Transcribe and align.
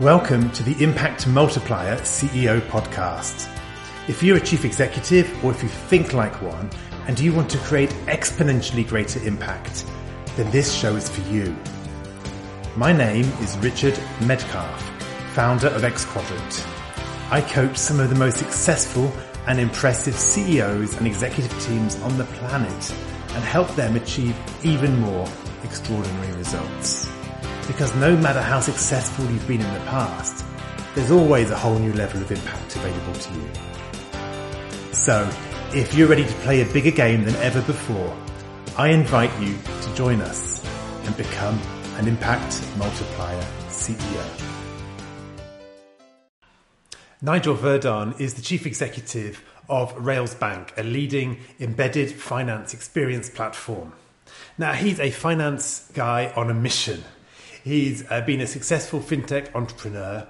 Welcome 0.00 0.50
to 0.52 0.62
the 0.62 0.82
Impact 0.82 1.26
Multiplier 1.26 1.96
CEO 1.96 2.58
podcast. 2.68 3.46
If 4.08 4.22
you're 4.22 4.38
a 4.38 4.40
chief 4.40 4.64
executive 4.64 5.44
or 5.44 5.50
if 5.50 5.62
you 5.62 5.68
think 5.68 6.14
like 6.14 6.40
one 6.40 6.70
and 7.06 7.20
you 7.20 7.34
want 7.34 7.50
to 7.50 7.58
create 7.58 7.90
exponentially 8.06 8.88
greater 8.88 9.22
impact, 9.26 9.84
then 10.36 10.50
this 10.52 10.72
show 10.72 10.96
is 10.96 11.10
for 11.10 11.20
you. 11.30 11.54
My 12.76 12.94
name 12.94 13.26
is 13.42 13.58
Richard 13.58 13.92
Medcalf, 14.20 14.80
founder 15.34 15.68
of 15.68 15.84
X 15.84 16.06
Quadrant. 16.06 16.66
I 17.30 17.42
coach 17.42 17.76
some 17.76 18.00
of 18.00 18.08
the 18.08 18.16
most 18.16 18.38
successful 18.38 19.12
and 19.46 19.60
impressive 19.60 20.14
CEOs 20.14 20.96
and 20.96 21.06
executive 21.06 21.52
teams 21.62 22.00
on 22.00 22.16
the 22.16 22.24
planet 22.24 22.94
and 23.34 23.44
help 23.44 23.68
them 23.76 23.96
achieve 23.96 24.34
even 24.64 24.98
more 24.98 25.28
extraordinary 25.62 26.32
results. 26.38 27.09
Because 27.66 27.94
no 27.96 28.16
matter 28.16 28.40
how 28.40 28.60
successful 28.60 29.24
you've 29.26 29.46
been 29.46 29.60
in 29.60 29.74
the 29.74 29.80
past, 29.80 30.44
there's 30.94 31.10
always 31.10 31.50
a 31.50 31.56
whole 31.56 31.78
new 31.78 31.92
level 31.92 32.20
of 32.20 32.30
impact 32.30 32.76
available 32.76 33.14
to 33.14 33.34
you. 33.34 33.48
So, 34.92 35.30
if 35.72 35.94
you're 35.94 36.08
ready 36.08 36.24
to 36.24 36.34
play 36.44 36.62
a 36.62 36.72
bigger 36.72 36.90
game 36.90 37.24
than 37.24 37.36
ever 37.36 37.62
before, 37.62 38.16
I 38.76 38.88
invite 38.88 39.30
you 39.40 39.56
to 39.82 39.94
join 39.94 40.20
us 40.20 40.64
and 41.04 41.16
become 41.16 41.60
an 41.96 42.08
impact 42.08 42.62
multiplier 42.76 43.44
CEO. 43.68 44.50
Nigel 47.22 47.54
Verdon 47.54 48.14
is 48.18 48.34
the 48.34 48.42
chief 48.42 48.66
executive 48.66 49.44
of 49.68 49.94
Railsbank, 49.94 50.70
a 50.78 50.82
leading 50.82 51.38
embedded 51.60 52.10
finance 52.10 52.74
experience 52.74 53.28
platform. 53.28 53.92
Now, 54.56 54.72
he's 54.72 54.98
a 54.98 55.10
finance 55.10 55.90
guy 55.94 56.32
on 56.34 56.50
a 56.50 56.54
mission. 56.54 57.04
He's 57.62 58.10
uh, 58.10 58.22
been 58.22 58.40
a 58.40 58.46
successful 58.46 59.00
fintech 59.00 59.54
entrepreneur, 59.54 60.26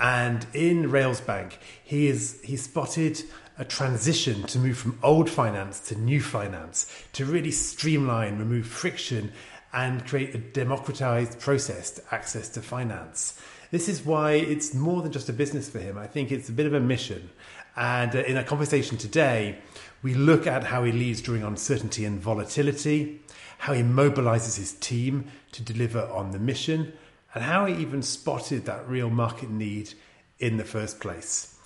and 0.00 0.46
in 0.52 0.90
Railsbank, 0.90 1.54
he 1.82 2.08
is 2.08 2.40
he 2.42 2.56
spotted 2.56 3.22
a 3.58 3.64
transition 3.64 4.42
to 4.44 4.58
move 4.58 4.76
from 4.76 4.98
old 5.02 5.30
finance 5.30 5.80
to 5.80 5.98
new 5.98 6.20
finance 6.20 6.86
to 7.12 7.24
really 7.24 7.52
streamline, 7.52 8.38
remove 8.38 8.66
friction, 8.66 9.32
and 9.72 10.06
create 10.06 10.34
a 10.34 10.38
democratized 10.38 11.40
process 11.40 11.92
to 11.92 12.02
access 12.10 12.48
to 12.50 12.60
finance. 12.60 13.40
This 13.74 13.88
is 13.88 14.06
why 14.06 14.34
it's 14.34 14.72
more 14.72 15.02
than 15.02 15.10
just 15.10 15.28
a 15.28 15.32
business 15.32 15.68
for 15.68 15.80
him. 15.80 15.98
I 15.98 16.06
think 16.06 16.30
it's 16.30 16.48
a 16.48 16.52
bit 16.52 16.66
of 16.66 16.74
a 16.74 16.78
mission. 16.78 17.30
And 17.74 18.14
uh, 18.14 18.20
in 18.20 18.36
a 18.36 18.44
conversation 18.44 18.96
today, 18.96 19.58
we 20.00 20.14
look 20.14 20.46
at 20.46 20.62
how 20.62 20.84
he 20.84 20.92
leads 20.92 21.20
during 21.20 21.42
uncertainty 21.42 22.04
and 22.04 22.20
volatility, 22.20 23.20
how 23.58 23.72
he 23.72 23.82
mobilizes 23.82 24.58
his 24.58 24.74
team 24.74 25.24
to 25.50 25.60
deliver 25.60 26.02
on 26.02 26.30
the 26.30 26.38
mission, 26.38 26.92
and 27.34 27.42
how 27.42 27.66
he 27.66 27.74
even 27.74 28.00
spotted 28.02 28.64
that 28.66 28.88
real 28.88 29.10
market 29.10 29.50
need 29.50 29.92
in 30.38 30.56
the 30.56 30.64
first 30.64 31.00
place. 31.00 31.58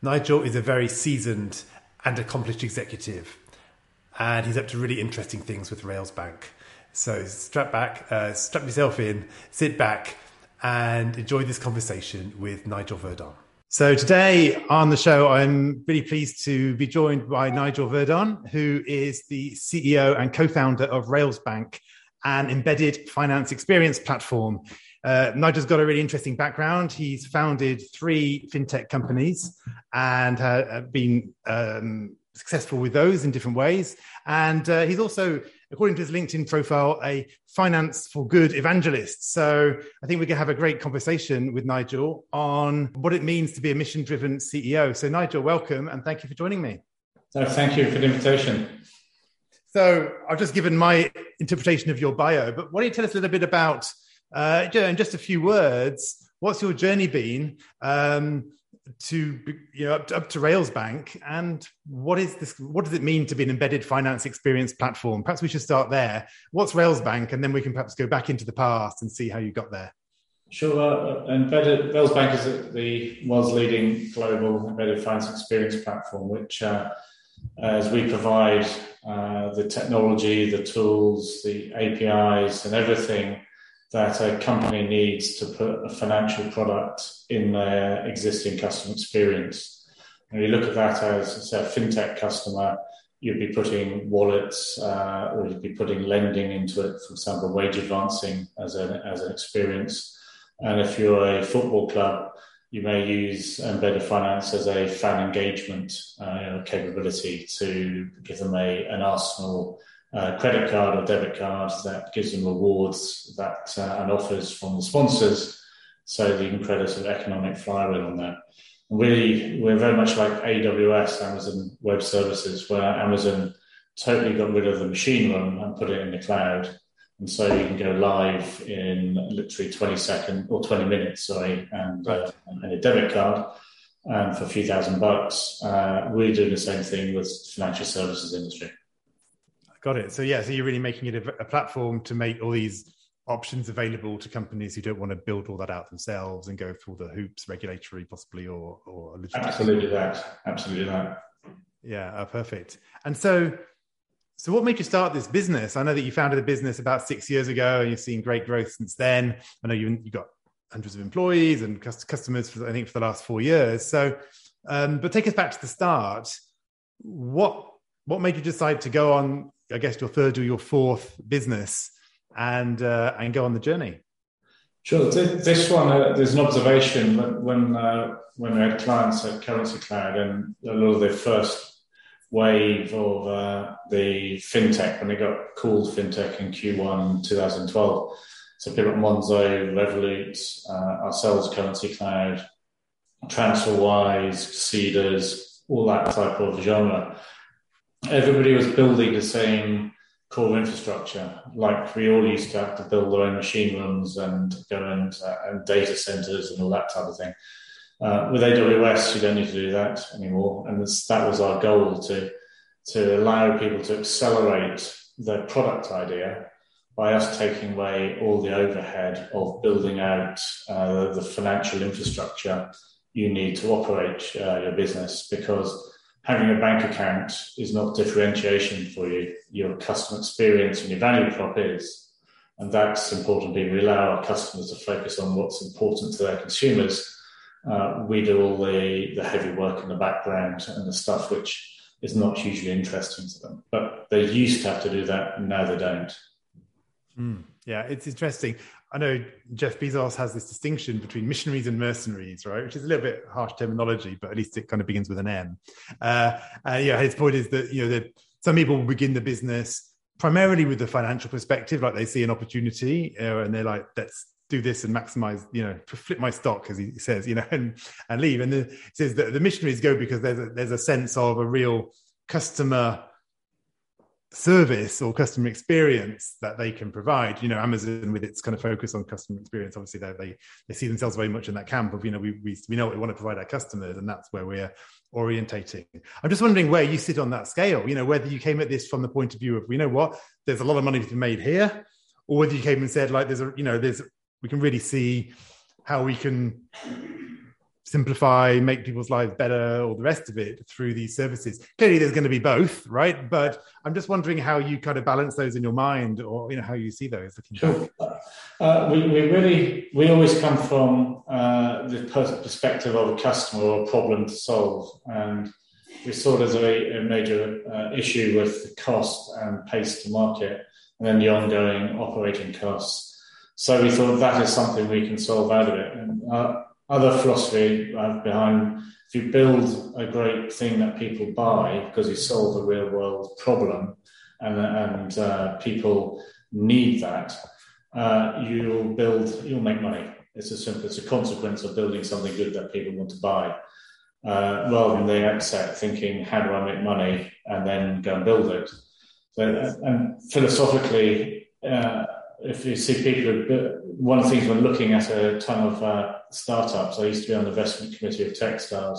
Nigel 0.00 0.40
is 0.40 0.56
a 0.56 0.62
very 0.62 0.88
seasoned 0.88 1.64
and 2.06 2.18
accomplished 2.18 2.64
executive, 2.64 3.36
and 4.18 4.46
he's 4.46 4.56
up 4.56 4.68
to 4.68 4.78
really 4.78 4.98
interesting 4.98 5.40
things 5.40 5.68
with 5.68 5.82
Railsbank. 5.82 6.36
So 6.94 7.26
strap 7.26 7.70
back, 7.70 8.10
uh, 8.10 8.32
strap 8.32 8.64
yourself 8.64 8.98
in, 8.98 9.28
sit 9.50 9.76
back, 9.76 10.16
and 10.62 11.16
enjoy 11.16 11.44
this 11.44 11.58
conversation 11.58 12.32
with 12.38 12.66
Nigel 12.66 12.98
Verdon. 12.98 13.32
So 13.68 13.94
today 13.94 14.64
on 14.68 14.90
the 14.90 14.96
show, 14.96 15.28
I'm 15.28 15.84
really 15.86 16.02
pleased 16.02 16.44
to 16.44 16.74
be 16.74 16.86
joined 16.86 17.28
by 17.28 17.50
Nigel 17.50 17.86
Verdon, 17.86 18.44
who 18.50 18.82
is 18.86 19.26
the 19.28 19.52
CEO 19.52 20.18
and 20.18 20.32
co-founder 20.32 20.84
of 20.84 21.06
Railsbank, 21.06 21.78
an 22.24 22.50
embedded 22.50 23.08
finance 23.08 23.52
experience 23.52 23.98
platform. 23.98 24.60
Uh, 25.04 25.32
Nigel's 25.36 25.66
got 25.66 25.80
a 25.80 25.86
really 25.86 26.00
interesting 26.00 26.36
background. 26.36 26.90
He's 26.90 27.26
founded 27.26 27.80
three 27.94 28.48
fintech 28.52 28.88
companies 28.88 29.56
and 29.94 30.40
uh, 30.40 30.82
been 30.90 31.32
um, 31.46 32.16
successful 32.34 32.78
with 32.78 32.92
those 32.92 33.24
in 33.24 33.30
different 33.30 33.56
ways. 33.56 33.96
And 34.26 34.68
uh, 34.68 34.82
he's 34.82 34.98
also 34.98 35.42
according 35.72 35.94
to 35.96 36.02
his 36.02 36.10
LinkedIn 36.10 36.48
profile, 36.48 37.00
a 37.04 37.26
finance 37.46 38.08
for 38.08 38.26
good 38.26 38.54
evangelist. 38.54 39.32
So 39.32 39.74
I 40.02 40.06
think 40.06 40.20
we 40.20 40.26
can 40.26 40.36
have 40.36 40.48
a 40.48 40.54
great 40.54 40.80
conversation 40.80 41.52
with 41.52 41.64
Nigel 41.64 42.24
on 42.32 42.86
what 42.94 43.12
it 43.12 43.22
means 43.22 43.52
to 43.52 43.60
be 43.60 43.70
a 43.70 43.74
mission 43.74 44.02
driven 44.02 44.38
CEO. 44.38 44.96
So, 44.96 45.08
Nigel, 45.08 45.42
welcome 45.42 45.88
and 45.88 46.04
thank 46.04 46.22
you 46.22 46.28
for 46.28 46.34
joining 46.34 46.60
me. 46.60 46.80
No, 47.34 47.44
thank 47.44 47.76
you 47.76 47.90
for 47.90 47.98
the 47.98 48.06
invitation. 48.06 48.68
So, 49.68 50.12
I've 50.28 50.38
just 50.38 50.54
given 50.54 50.76
my 50.76 51.12
interpretation 51.38 51.90
of 51.90 52.00
your 52.00 52.12
bio, 52.12 52.50
but 52.50 52.72
why 52.72 52.80
don't 52.80 52.88
you 52.88 52.94
tell 52.94 53.04
us 53.04 53.12
a 53.12 53.14
little 53.14 53.30
bit 53.30 53.44
about, 53.44 53.88
uh, 54.34 54.68
in 54.74 54.96
just 54.96 55.14
a 55.14 55.18
few 55.18 55.40
words, 55.40 56.28
what's 56.40 56.60
your 56.60 56.72
journey 56.72 57.06
been? 57.06 57.58
Um, 57.80 58.52
to 58.98 59.38
you 59.72 59.86
know 59.86 59.94
up 59.94 60.06
to, 60.08 60.16
up 60.16 60.28
to 60.30 60.40
Railsbank 60.40 61.20
and 61.26 61.66
what 61.86 62.18
is 62.18 62.36
this 62.36 62.58
what 62.58 62.84
does 62.84 62.94
it 62.94 63.02
mean 63.02 63.26
to 63.26 63.34
be 63.34 63.44
an 63.44 63.50
embedded 63.50 63.84
finance 63.84 64.26
experience 64.26 64.72
platform? 64.72 65.22
Perhaps 65.22 65.42
we 65.42 65.48
should 65.48 65.62
start 65.62 65.90
there. 65.90 66.28
What's 66.52 66.72
Railsbank 66.72 67.32
and 67.32 67.42
then 67.42 67.52
we 67.52 67.62
can 67.62 67.72
perhaps 67.72 67.94
go 67.94 68.06
back 68.06 68.30
into 68.30 68.44
the 68.44 68.52
past 68.52 69.02
and 69.02 69.10
see 69.10 69.28
how 69.28 69.38
you 69.38 69.52
got 69.52 69.70
there. 69.70 69.94
Sure. 70.50 70.80
Uh, 70.80 71.32
embedded 71.32 71.94
Railsbank 71.94 72.34
is 72.34 72.72
the 72.72 73.22
world's 73.26 73.52
leading 73.52 74.10
global 74.12 74.68
embedded 74.68 75.02
finance 75.02 75.30
experience 75.30 75.76
platform, 75.76 76.28
which, 76.28 76.60
uh, 76.62 76.90
as 77.62 77.88
we 77.90 78.08
provide 78.08 78.66
uh, 79.06 79.54
the 79.54 79.68
technology, 79.68 80.50
the 80.50 80.62
tools, 80.62 81.42
the 81.44 81.72
APIs, 81.74 82.64
and 82.64 82.74
everything 82.74 83.40
that 83.92 84.20
a 84.20 84.38
company 84.38 84.86
needs 84.86 85.34
to 85.36 85.46
put 85.46 85.84
a 85.84 85.88
financial 85.88 86.48
product 86.50 87.02
in 87.28 87.52
their 87.52 88.06
existing 88.06 88.58
customer 88.58 88.94
experience. 88.94 89.88
And 90.30 90.42
you 90.42 90.48
look 90.48 90.68
at 90.68 90.74
that 90.74 91.02
as, 91.02 91.50
say, 91.50 91.60
a 91.60 91.66
fintech 91.66 92.18
customer, 92.18 92.78
you'd 93.20 93.40
be 93.40 93.52
putting 93.52 94.08
wallets 94.08 94.78
uh, 94.80 95.32
or 95.34 95.48
you'd 95.48 95.60
be 95.60 95.74
putting 95.74 96.02
lending 96.02 96.52
into 96.52 96.80
it, 96.82 97.00
for 97.06 97.14
example, 97.14 97.52
wage 97.52 97.76
advancing 97.76 98.46
as 98.62 98.76
an, 98.76 99.00
as 99.04 99.22
an 99.22 99.32
experience. 99.32 100.16
And 100.60 100.80
if 100.80 100.98
you're 100.98 101.38
a 101.38 101.44
football 101.44 101.88
club, 101.88 102.30
you 102.70 102.82
may 102.82 103.04
use 103.04 103.58
embedded 103.58 104.04
finance 104.04 104.54
as 104.54 104.68
a 104.68 104.86
fan 104.86 105.26
engagement 105.26 105.92
uh, 106.20 106.62
capability 106.64 107.48
to 107.58 108.08
give 108.22 108.38
them 108.38 108.54
a, 108.54 108.86
an 108.86 109.02
arsenal 109.02 109.80
uh, 110.12 110.36
credit 110.38 110.70
card 110.70 110.98
or 110.98 111.04
debit 111.04 111.38
card 111.38 111.70
that 111.84 112.12
gives 112.12 112.32
them 112.32 112.44
rewards 112.44 113.34
that 113.36 113.72
uh, 113.78 114.02
and 114.02 114.10
offers 114.10 114.50
from 114.52 114.76
the 114.76 114.82
sponsors 114.82 115.62
so 116.04 116.40
you 116.40 116.50
can 116.50 116.64
create 116.64 116.80
a 116.80 116.88
sort 116.88 117.06
of 117.06 117.12
economic 117.12 117.56
flywheel 117.56 118.06
on 118.06 118.16
that. 118.16 118.38
And 118.90 118.98
we, 118.98 119.60
we're 119.62 119.78
very 119.78 119.96
much 119.96 120.16
like 120.16 120.32
AWS, 120.42 121.22
Amazon 121.22 121.76
Web 121.80 122.02
Services, 122.02 122.68
where 122.68 122.82
Amazon 122.82 123.54
totally 123.96 124.36
got 124.36 124.52
rid 124.52 124.66
of 124.66 124.80
the 124.80 124.88
machine 124.88 125.32
room 125.32 125.60
and 125.60 125.76
put 125.76 125.90
it 125.90 126.00
in 126.00 126.10
the 126.10 126.18
cloud. 126.18 126.68
And 127.20 127.30
so 127.30 127.54
you 127.54 127.66
can 127.66 127.76
go 127.76 127.92
live 127.92 128.62
in 128.66 129.14
literally 129.30 129.70
20 129.70 129.96
seconds 129.96 130.46
or 130.50 130.62
20 130.62 130.86
minutes, 130.86 131.26
sorry, 131.26 131.68
and, 131.70 132.06
uh, 132.08 132.32
and 132.46 132.72
a 132.72 132.80
debit 132.80 133.12
card 133.12 133.46
and 134.04 134.36
for 134.36 134.44
a 134.44 134.48
few 134.48 134.66
thousand 134.66 134.98
bucks. 134.98 135.62
Uh, 135.62 136.08
we're 136.10 136.34
doing 136.34 136.50
the 136.50 136.56
same 136.56 136.82
thing 136.82 137.14
with 137.14 137.30
financial 137.54 137.84
services 137.84 138.34
industry. 138.34 138.72
Got 139.82 139.96
it. 139.96 140.12
So 140.12 140.22
yeah, 140.22 140.42
so 140.42 140.52
you're 140.52 140.66
really 140.66 140.78
making 140.78 141.08
it 141.08 141.26
a, 141.26 141.40
a, 141.40 141.44
platform 141.44 142.02
to 142.02 142.14
make 142.14 142.42
all 142.42 142.50
these 142.50 142.94
options 143.26 143.70
available 143.70 144.18
to 144.18 144.28
companies 144.28 144.74
who 144.74 144.82
don't 144.82 144.98
want 144.98 145.10
to 145.10 145.16
build 145.16 145.48
all 145.48 145.56
that 145.56 145.70
out 145.70 145.88
themselves 145.88 146.48
and 146.48 146.58
go 146.58 146.74
through 146.74 146.96
the 146.98 147.08
hoops, 147.08 147.48
regulatory 147.48 148.04
possibly, 148.04 148.46
or 148.46 148.78
or 148.86 149.18
absolutely 149.34 149.88
that, 149.88 150.40
absolutely 150.44 150.84
that. 150.84 151.22
Yeah, 151.82 152.12
oh, 152.14 152.26
perfect. 152.26 152.78
And 153.06 153.16
so, 153.16 153.56
so 154.36 154.52
what 154.52 154.64
made 154.64 154.78
you 154.78 154.84
start 154.84 155.14
this 155.14 155.26
business? 155.26 155.76
I 155.76 155.82
know 155.82 155.94
that 155.94 156.02
you 156.02 156.12
founded 156.12 156.38
the 156.38 156.42
business 156.42 156.78
about 156.78 157.06
six 157.08 157.30
years 157.30 157.48
ago, 157.48 157.80
and 157.80 157.90
you've 157.90 158.00
seen 158.00 158.20
great 158.20 158.44
growth 158.44 158.72
since 158.72 158.94
then. 158.96 159.36
I 159.64 159.68
know 159.68 159.74
you 159.74 159.98
you 160.02 160.10
got 160.10 160.26
hundreds 160.70 160.94
of 160.94 161.00
employees 161.00 161.62
and 161.62 161.80
customers 161.80 162.50
for 162.50 162.68
I 162.68 162.72
think 162.72 162.86
for 162.86 163.00
the 163.00 163.06
last 163.06 163.24
four 163.24 163.40
years. 163.40 163.86
So, 163.86 164.18
um, 164.68 164.98
but 164.98 165.10
take 165.10 165.26
us 165.26 165.34
back 165.34 165.52
to 165.52 165.60
the 165.60 165.66
start. 165.66 166.36
What 166.98 167.66
what 168.04 168.20
made 168.20 168.36
you 168.36 168.42
decide 168.42 168.82
to 168.82 168.90
go 168.90 169.14
on 169.14 169.52
I 169.72 169.78
guess, 169.78 170.00
your 170.00 170.10
third 170.10 170.38
or 170.38 170.42
your 170.42 170.58
fourth 170.58 171.16
business 171.26 171.90
and 172.36 172.80
uh, 172.82 173.14
and 173.18 173.32
go 173.32 173.44
on 173.44 173.54
the 173.54 173.60
journey? 173.60 174.00
Sure. 174.82 175.10
This 175.10 175.70
one, 175.70 175.88
uh, 175.88 176.14
there's 176.14 176.34
an 176.34 176.40
observation 176.40 177.44
when 177.44 177.76
uh, 177.76 178.16
when 178.36 178.54
we 178.54 178.60
had 178.60 178.80
clients 178.80 179.24
at 179.24 179.42
Currency 179.42 179.78
Cloud 179.78 180.16
and 180.18 180.54
a 180.66 180.72
lot 180.72 180.94
of 180.94 181.00
their 181.00 181.12
first 181.12 181.82
wave 182.30 182.94
of 182.94 183.26
uh, 183.26 183.74
the 183.90 184.36
fintech 184.36 184.98
when 185.00 185.08
they 185.08 185.16
got 185.16 185.54
called 185.56 185.94
fintech 185.94 186.40
in 186.40 186.52
Q1 186.52 187.26
2012. 187.26 188.16
So 188.58 188.70
people 188.70 188.92
like 188.92 189.00
Monzo, 189.00 189.72
Revolut, 189.72 190.38
uh, 190.68 191.04
ourselves, 191.06 191.54
Currency 191.54 191.94
Cloud, 191.94 192.46
TransferWise, 193.26 194.34
Seedrs, 194.34 195.60
all 195.68 195.86
that 195.86 196.12
type 196.12 196.40
of 196.40 196.62
genre 196.62 197.20
everybody 198.08 198.54
was 198.54 198.66
building 198.68 199.12
the 199.12 199.22
same 199.22 199.92
core 200.30 200.56
infrastructure, 200.56 201.40
like 201.54 201.94
we 201.96 202.10
all 202.10 202.26
used 202.26 202.52
to 202.52 202.58
have 202.58 202.76
to 202.76 202.84
build 202.84 203.12
our 203.12 203.22
own 203.22 203.34
machine 203.34 203.78
rooms 203.78 204.16
and 204.16 204.54
go 204.70 204.92
and, 204.92 205.14
uh, 205.24 205.36
and 205.46 205.66
data 205.66 205.96
centers 205.96 206.50
and 206.50 206.62
all 206.62 206.70
that 206.70 206.92
type 206.92 207.04
of 207.04 207.16
thing. 207.16 207.34
Uh, 208.00 208.30
with 208.32 208.42
AWS, 208.42 209.14
you 209.14 209.20
don't 209.20 209.34
need 209.34 209.48
to 209.48 209.52
do 209.52 209.72
that 209.72 210.02
anymore, 210.14 210.66
and 210.68 210.80
that 211.08 211.28
was 211.28 211.40
our 211.40 211.60
goal 211.60 211.98
to 211.98 212.30
to 212.86 213.18
allow 213.18 213.58
people 213.58 213.82
to 213.82 213.98
accelerate 213.98 214.96
their 215.18 215.42
product 215.42 215.92
idea 215.92 216.46
by 216.96 217.12
us 217.12 217.38
taking 217.38 217.74
away 217.74 218.18
all 218.20 218.40
the 218.40 218.54
overhead 218.54 219.30
of 219.34 219.62
building 219.62 220.00
out 220.00 220.40
uh, 220.68 221.12
the 221.12 221.22
financial 221.22 221.82
infrastructure 221.82 222.70
you 223.12 223.32
need 223.32 223.56
to 223.56 223.68
operate 223.68 224.30
uh, 224.36 224.60
your 224.60 224.72
business. 224.72 225.28
Because 225.28 225.89
having 226.22 226.50
a 226.50 226.60
bank 226.60 226.84
account 226.84 227.32
is 227.56 227.74
not 227.74 227.96
differentiation 227.96 228.86
for 228.86 229.08
you. 229.08 229.34
Your 229.50 229.76
customer 229.76 230.20
experience 230.20 230.80
and 230.82 230.90
your 230.90 230.98
value 230.98 231.32
prop 231.32 231.58
is. 231.58 232.08
And 232.58 232.70
that's 232.70 233.12
important. 233.12 233.54
being 233.54 233.72
We 233.72 233.80
allow 233.80 234.16
our 234.16 234.24
customers 234.24 234.70
to 234.70 234.84
focus 234.84 235.18
on 235.18 235.34
what's 235.34 235.64
important 235.64 236.14
to 236.14 236.24
their 236.24 236.36
consumers. 236.36 237.16
Uh, 237.68 238.04
we 238.06 238.22
do 238.22 238.42
all 238.42 238.56
the, 238.58 239.14
the 239.14 239.24
heavy 239.24 239.52
work 239.52 239.82
in 239.82 239.88
the 239.88 239.96
background 239.96 240.66
and 240.68 240.86
the 240.86 240.92
stuff 240.92 241.30
which 241.30 241.78
is 242.02 242.16
not 242.16 242.38
hugely 242.38 242.70
interesting 242.70 243.26
to 243.28 243.38
them. 243.40 243.64
But 243.70 244.08
they 244.10 244.24
used 244.24 244.62
to 244.62 244.70
have 244.70 244.82
to 244.82 244.90
do 244.90 245.04
that, 245.06 245.42
now 245.42 245.64
they 245.64 245.76
don't. 245.76 246.14
Mm, 247.18 247.44
yeah, 247.66 247.82
it's 247.82 248.06
interesting. 248.06 248.56
I 248.92 248.98
know 248.98 249.24
Jeff 249.54 249.78
Bezos 249.78 250.16
has 250.16 250.34
this 250.34 250.48
distinction 250.48 250.98
between 250.98 251.28
missionaries 251.28 251.68
and 251.68 251.78
mercenaries, 251.78 252.44
right? 252.44 252.64
Which 252.64 252.74
is 252.74 252.84
a 252.84 252.88
little 252.88 253.04
bit 253.04 253.24
harsh 253.30 253.52
terminology, 253.56 254.18
but 254.20 254.30
at 254.30 254.36
least 254.36 254.56
it 254.56 254.66
kind 254.66 254.80
of 254.80 254.86
begins 254.86 255.08
with 255.08 255.18
an 255.18 255.28
M. 255.28 255.58
Uh, 256.00 256.38
uh, 256.68 256.80
yeah, 256.82 257.00
his 257.00 257.14
point 257.14 257.36
is 257.36 257.48
that 257.50 257.72
you 257.72 257.82
know 257.82 257.88
that 257.88 258.12
some 258.42 258.56
people 258.56 258.76
will 258.76 258.84
begin 258.84 259.14
the 259.14 259.20
business 259.20 259.92
primarily 260.18 260.64
with 260.64 260.78
the 260.78 260.86
financial 260.86 261.30
perspective, 261.30 261.82
like 261.82 261.94
they 261.94 262.04
see 262.04 262.22
an 262.22 262.30
opportunity, 262.30 263.16
uh, 263.18 263.38
and 263.38 263.54
they're 263.54 263.64
like, 263.64 263.86
"Let's 263.96 264.26
do 264.48 264.60
this 264.60 264.82
and 264.82 264.94
maximize, 264.94 265.46
you 265.52 265.62
know, 265.62 265.78
flip 265.86 266.18
my 266.18 266.30
stock," 266.30 266.68
as 266.68 266.76
he 266.76 266.98
says, 266.98 267.28
you 267.28 267.36
know, 267.36 267.44
and 267.52 267.78
and 268.08 268.20
leave. 268.20 268.40
And 268.40 268.52
the, 268.52 268.76
says 268.94 269.14
that 269.14 269.32
the 269.32 269.40
missionaries 269.40 269.80
go 269.80 269.96
because 269.96 270.20
there's 270.20 270.38
a, 270.38 270.46
there's 270.46 270.72
a 270.72 270.78
sense 270.78 271.16
of 271.16 271.38
a 271.38 271.46
real 271.46 271.92
customer 272.26 273.04
service 274.32 275.02
or 275.02 275.12
customer 275.12 275.48
experience 275.48 276.36
that 276.40 276.56
they 276.56 276.70
can 276.70 276.92
provide. 276.92 277.42
You 277.42 277.48
know, 277.48 277.58
Amazon 277.58 278.12
with 278.12 278.22
its 278.22 278.40
kind 278.40 278.54
of 278.54 278.60
focus 278.60 278.94
on 278.94 279.04
customer 279.04 279.40
experience, 279.40 279.76
obviously 279.76 280.00
they 280.00 280.36
they, 280.68 280.74
see 280.74 280.86
themselves 280.86 281.16
very 281.16 281.28
much 281.28 281.48
in 281.48 281.54
that 281.54 281.66
camp 281.66 281.94
of 281.94 282.04
you 282.04 282.10
know 282.10 282.18
we, 282.18 282.38
we 282.44 282.56
we 282.68 282.76
know 282.76 282.86
what 282.86 282.94
we 282.94 283.00
want 283.00 283.10
to 283.10 283.14
provide 283.14 283.38
our 283.38 283.44
customers, 283.44 283.96
and 283.96 284.08
that's 284.08 284.28
where 284.30 284.46
we're 284.46 284.72
orientating. 285.14 285.86
I'm 286.22 286.30
just 286.30 286.42
wondering 286.42 286.70
where 286.70 286.84
you 286.84 286.98
sit 286.98 287.18
on 287.18 287.30
that 287.30 287.48
scale. 287.48 287.88
You 287.88 287.94
know, 287.94 288.04
whether 288.04 288.28
you 288.28 288.38
came 288.38 288.60
at 288.60 288.68
this 288.68 288.86
from 288.88 289.02
the 289.02 289.08
point 289.08 289.34
of 289.34 289.40
view 289.40 289.56
of 289.56 289.64
you 289.68 289.78
know 289.78 289.88
what 289.88 290.18
there's 290.46 290.60
a 290.60 290.64
lot 290.64 290.76
of 290.76 290.84
money 290.84 291.00
to 291.00 291.08
be 291.08 291.16
made 291.16 291.40
here, 291.40 291.86
or 292.28 292.38
whether 292.38 292.54
you 292.54 292.62
came 292.62 292.78
and 292.78 292.90
said 292.90 293.10
like 293.10 293.26
there's 293.26 293.40
a 293.40 293.52
you 293.56 293.64
know 293.64 293.78
there's 293.78 294.02
we 294.42 294.48
can 294.48 294.60
really 294.60 294.78
see 294.78 295.32
how 295.84 296.04
we 296.04 296.14
can 296.14 296.62
simplify, 297.90 298.60
make 298.60 298.84
people's 298.84 299.10
lives 299.10 299.34
better, 299.36 299.82
or 299.82 299.96
the 299.96 300.02
rest 300.02 300.28
of 300.30 300.38
it 300.38 300.64
through 300.68 300.94
these 300.94 301.16
services. 301.16 301.66
Clearly, 301.76 301.98
there's 301.98 302.12
going 302.12 302.24
to 302.24 302.30
be 302.30 302.38
both, 302.38 302.86
right? 302.86 303.28
But 303.28 303.62
I'm 303.84 303.94
just 303.94 304.08
wondering 304.08 304.38
how 304.38 304.58
you 304.58 304.78
kind 304.78 304.96
of 304.96 305.04
balance 305.04 305.34
those 305.34 305.56
in 305.56 305.62
your 305.62 305.72
mind, 305.72 306.20
or 306.20 306.50
you 306.50 306.56
know 306.58 306.62
how 306.62 306.74
you 306.74 306.92
see 306.92 307.08
those. 307.08 307.36
Looking 307.36 307.56
Sure. 307.56 307.88
Uh, 308.60 308.90
we, 308.92 309.08
we 309.08 309.20
really 309.22 309.88
we 309.92 310.08
always 310.08 310.38
come 310.38 310.56
from 310.56 311.24
uh, 311.28 311.88
the 311.88 312.04
perspective 312.42 312.94
of 312.94 313.18
a 313.18 313.20
customer 313.20 313.64
or 313.64 313.84
a 313.84 313.86
problem 313.90 314.26
to 314.26 314.34
solve, 314.34 315.00
and 315.06 315.52
we 316.06 316.12
saw 316.12 316.36
there's 316.36 316.54
a, 316.54 316.98
a 316.98 317.02
major 317.02 317.60
uh, 317.72 317.92
issue 317.92 318.38
with 318.38 318.52
the 318.62 318.82
cost 318.82 319.32
and 319.40 319.66
pace 319.66 320.04
to 320.04 320.10
market, 320.10 320.62
and 320.98 321.08
then 321.08 321.18
the 321.18 321.28
ongoing 321.28 321.98
operating 321.98 322.52
costs. 322.52 323.08
So 323.56 323.82
we 323.82 323.90
thought 323.90 324.16
that 324.16 324.40
is 324.42 324.50
something 324.50 324.88
we 324.88 325.06
can 325.08 325.18
solve 325.18 325.50
out 325.50 325.68
of 325.68 325.74
it. 325.74 325.92
And, 325.94 326.22
uh, 326.32 326.62
other 326.90 327.16
philosophy 327.18 327.92
behind 328.24 328.82
if 329.12 329.14
you 329.14 329.32
build 329.32 329.94
a 329.96 330.06
great 330.06 330.52
thing 330.52 330.78
that 330.78 330.98
people 330.98 331.32
buy 331.32 331.84
because 331.86 332.08
you 332.08 332.14
solve 332.14 332.62
a 332.62 332.66
real 332.66 332.90
world 332.90 333.36
problem 333.38 333.96
and, 334.40 334.58
and 334.58 335.18
uh, 335.18 335.56
people 335.56 336.22
need 336.52 337.02
that, 337.02 337.36
uh, 337.92 338.44
you'll 338.46 338.94
build, 338.94 339.44
you'll 339.44 339.60
make 339.60 339.82
money. 339.82 340.08
It's 340.36 340.52
a 340.52 340.56
simple, 340.56 340.84
it's 340.84 340.98
a 340.98 341.02
consequence 341.02 341.64
of 341.64 341.74
building 341.74 342.04
something 342.04 342.34
good 342.36 342.54
that 342.54 342.72
people 342.72 342.94
want 342.94 343.10
to 343.10 343.20
buy. 343.20 343.56
Uh, 344.24 344.68
rather 344.70 344.94
than 344.94 345.06
the 345.06 345.28
outset 345.28 345.76
thinking, 345.76 346.24
how 346.24 346.42
do 346.42 346.52
I 346.52 346.72
make 346.72 346.84
money 346.84 347.32
and 347.46 347.66
then 347.66 348.02
go 348.02 348.14
and 348.14 348.24
build 348.24 348.50
it. 348.52 348.70
So, 349.32 349.42
and 349.82 350.22
philosophically, 350.30 351.48
uh, 351.68 352.04
if 352.42 352.64
you 352.64 352.76
see 352.76 353.02
people, 353.02 353.80
one 353.82 354.18
of 354.18 354.24
the 354.24 354.30
things 354.30 354.48
when 354.48 354.60
looking 354.60 354.92
at 354.92 355.10
a 355.10 355.38
ton 355.40 355.66
of 355.66 355.82
uh, 355.82 356.18
startups, 356.30 356.98
I 356.98 357.06
used 357.06 357.22
to 357.22 357.28
be 357.28 357.34
on 357.34 357.44
the 357.44 357.50
investment 357.50 357.98
committee 357.98 358.26
of 358.26 358.32
Techstars, 358.32 358.98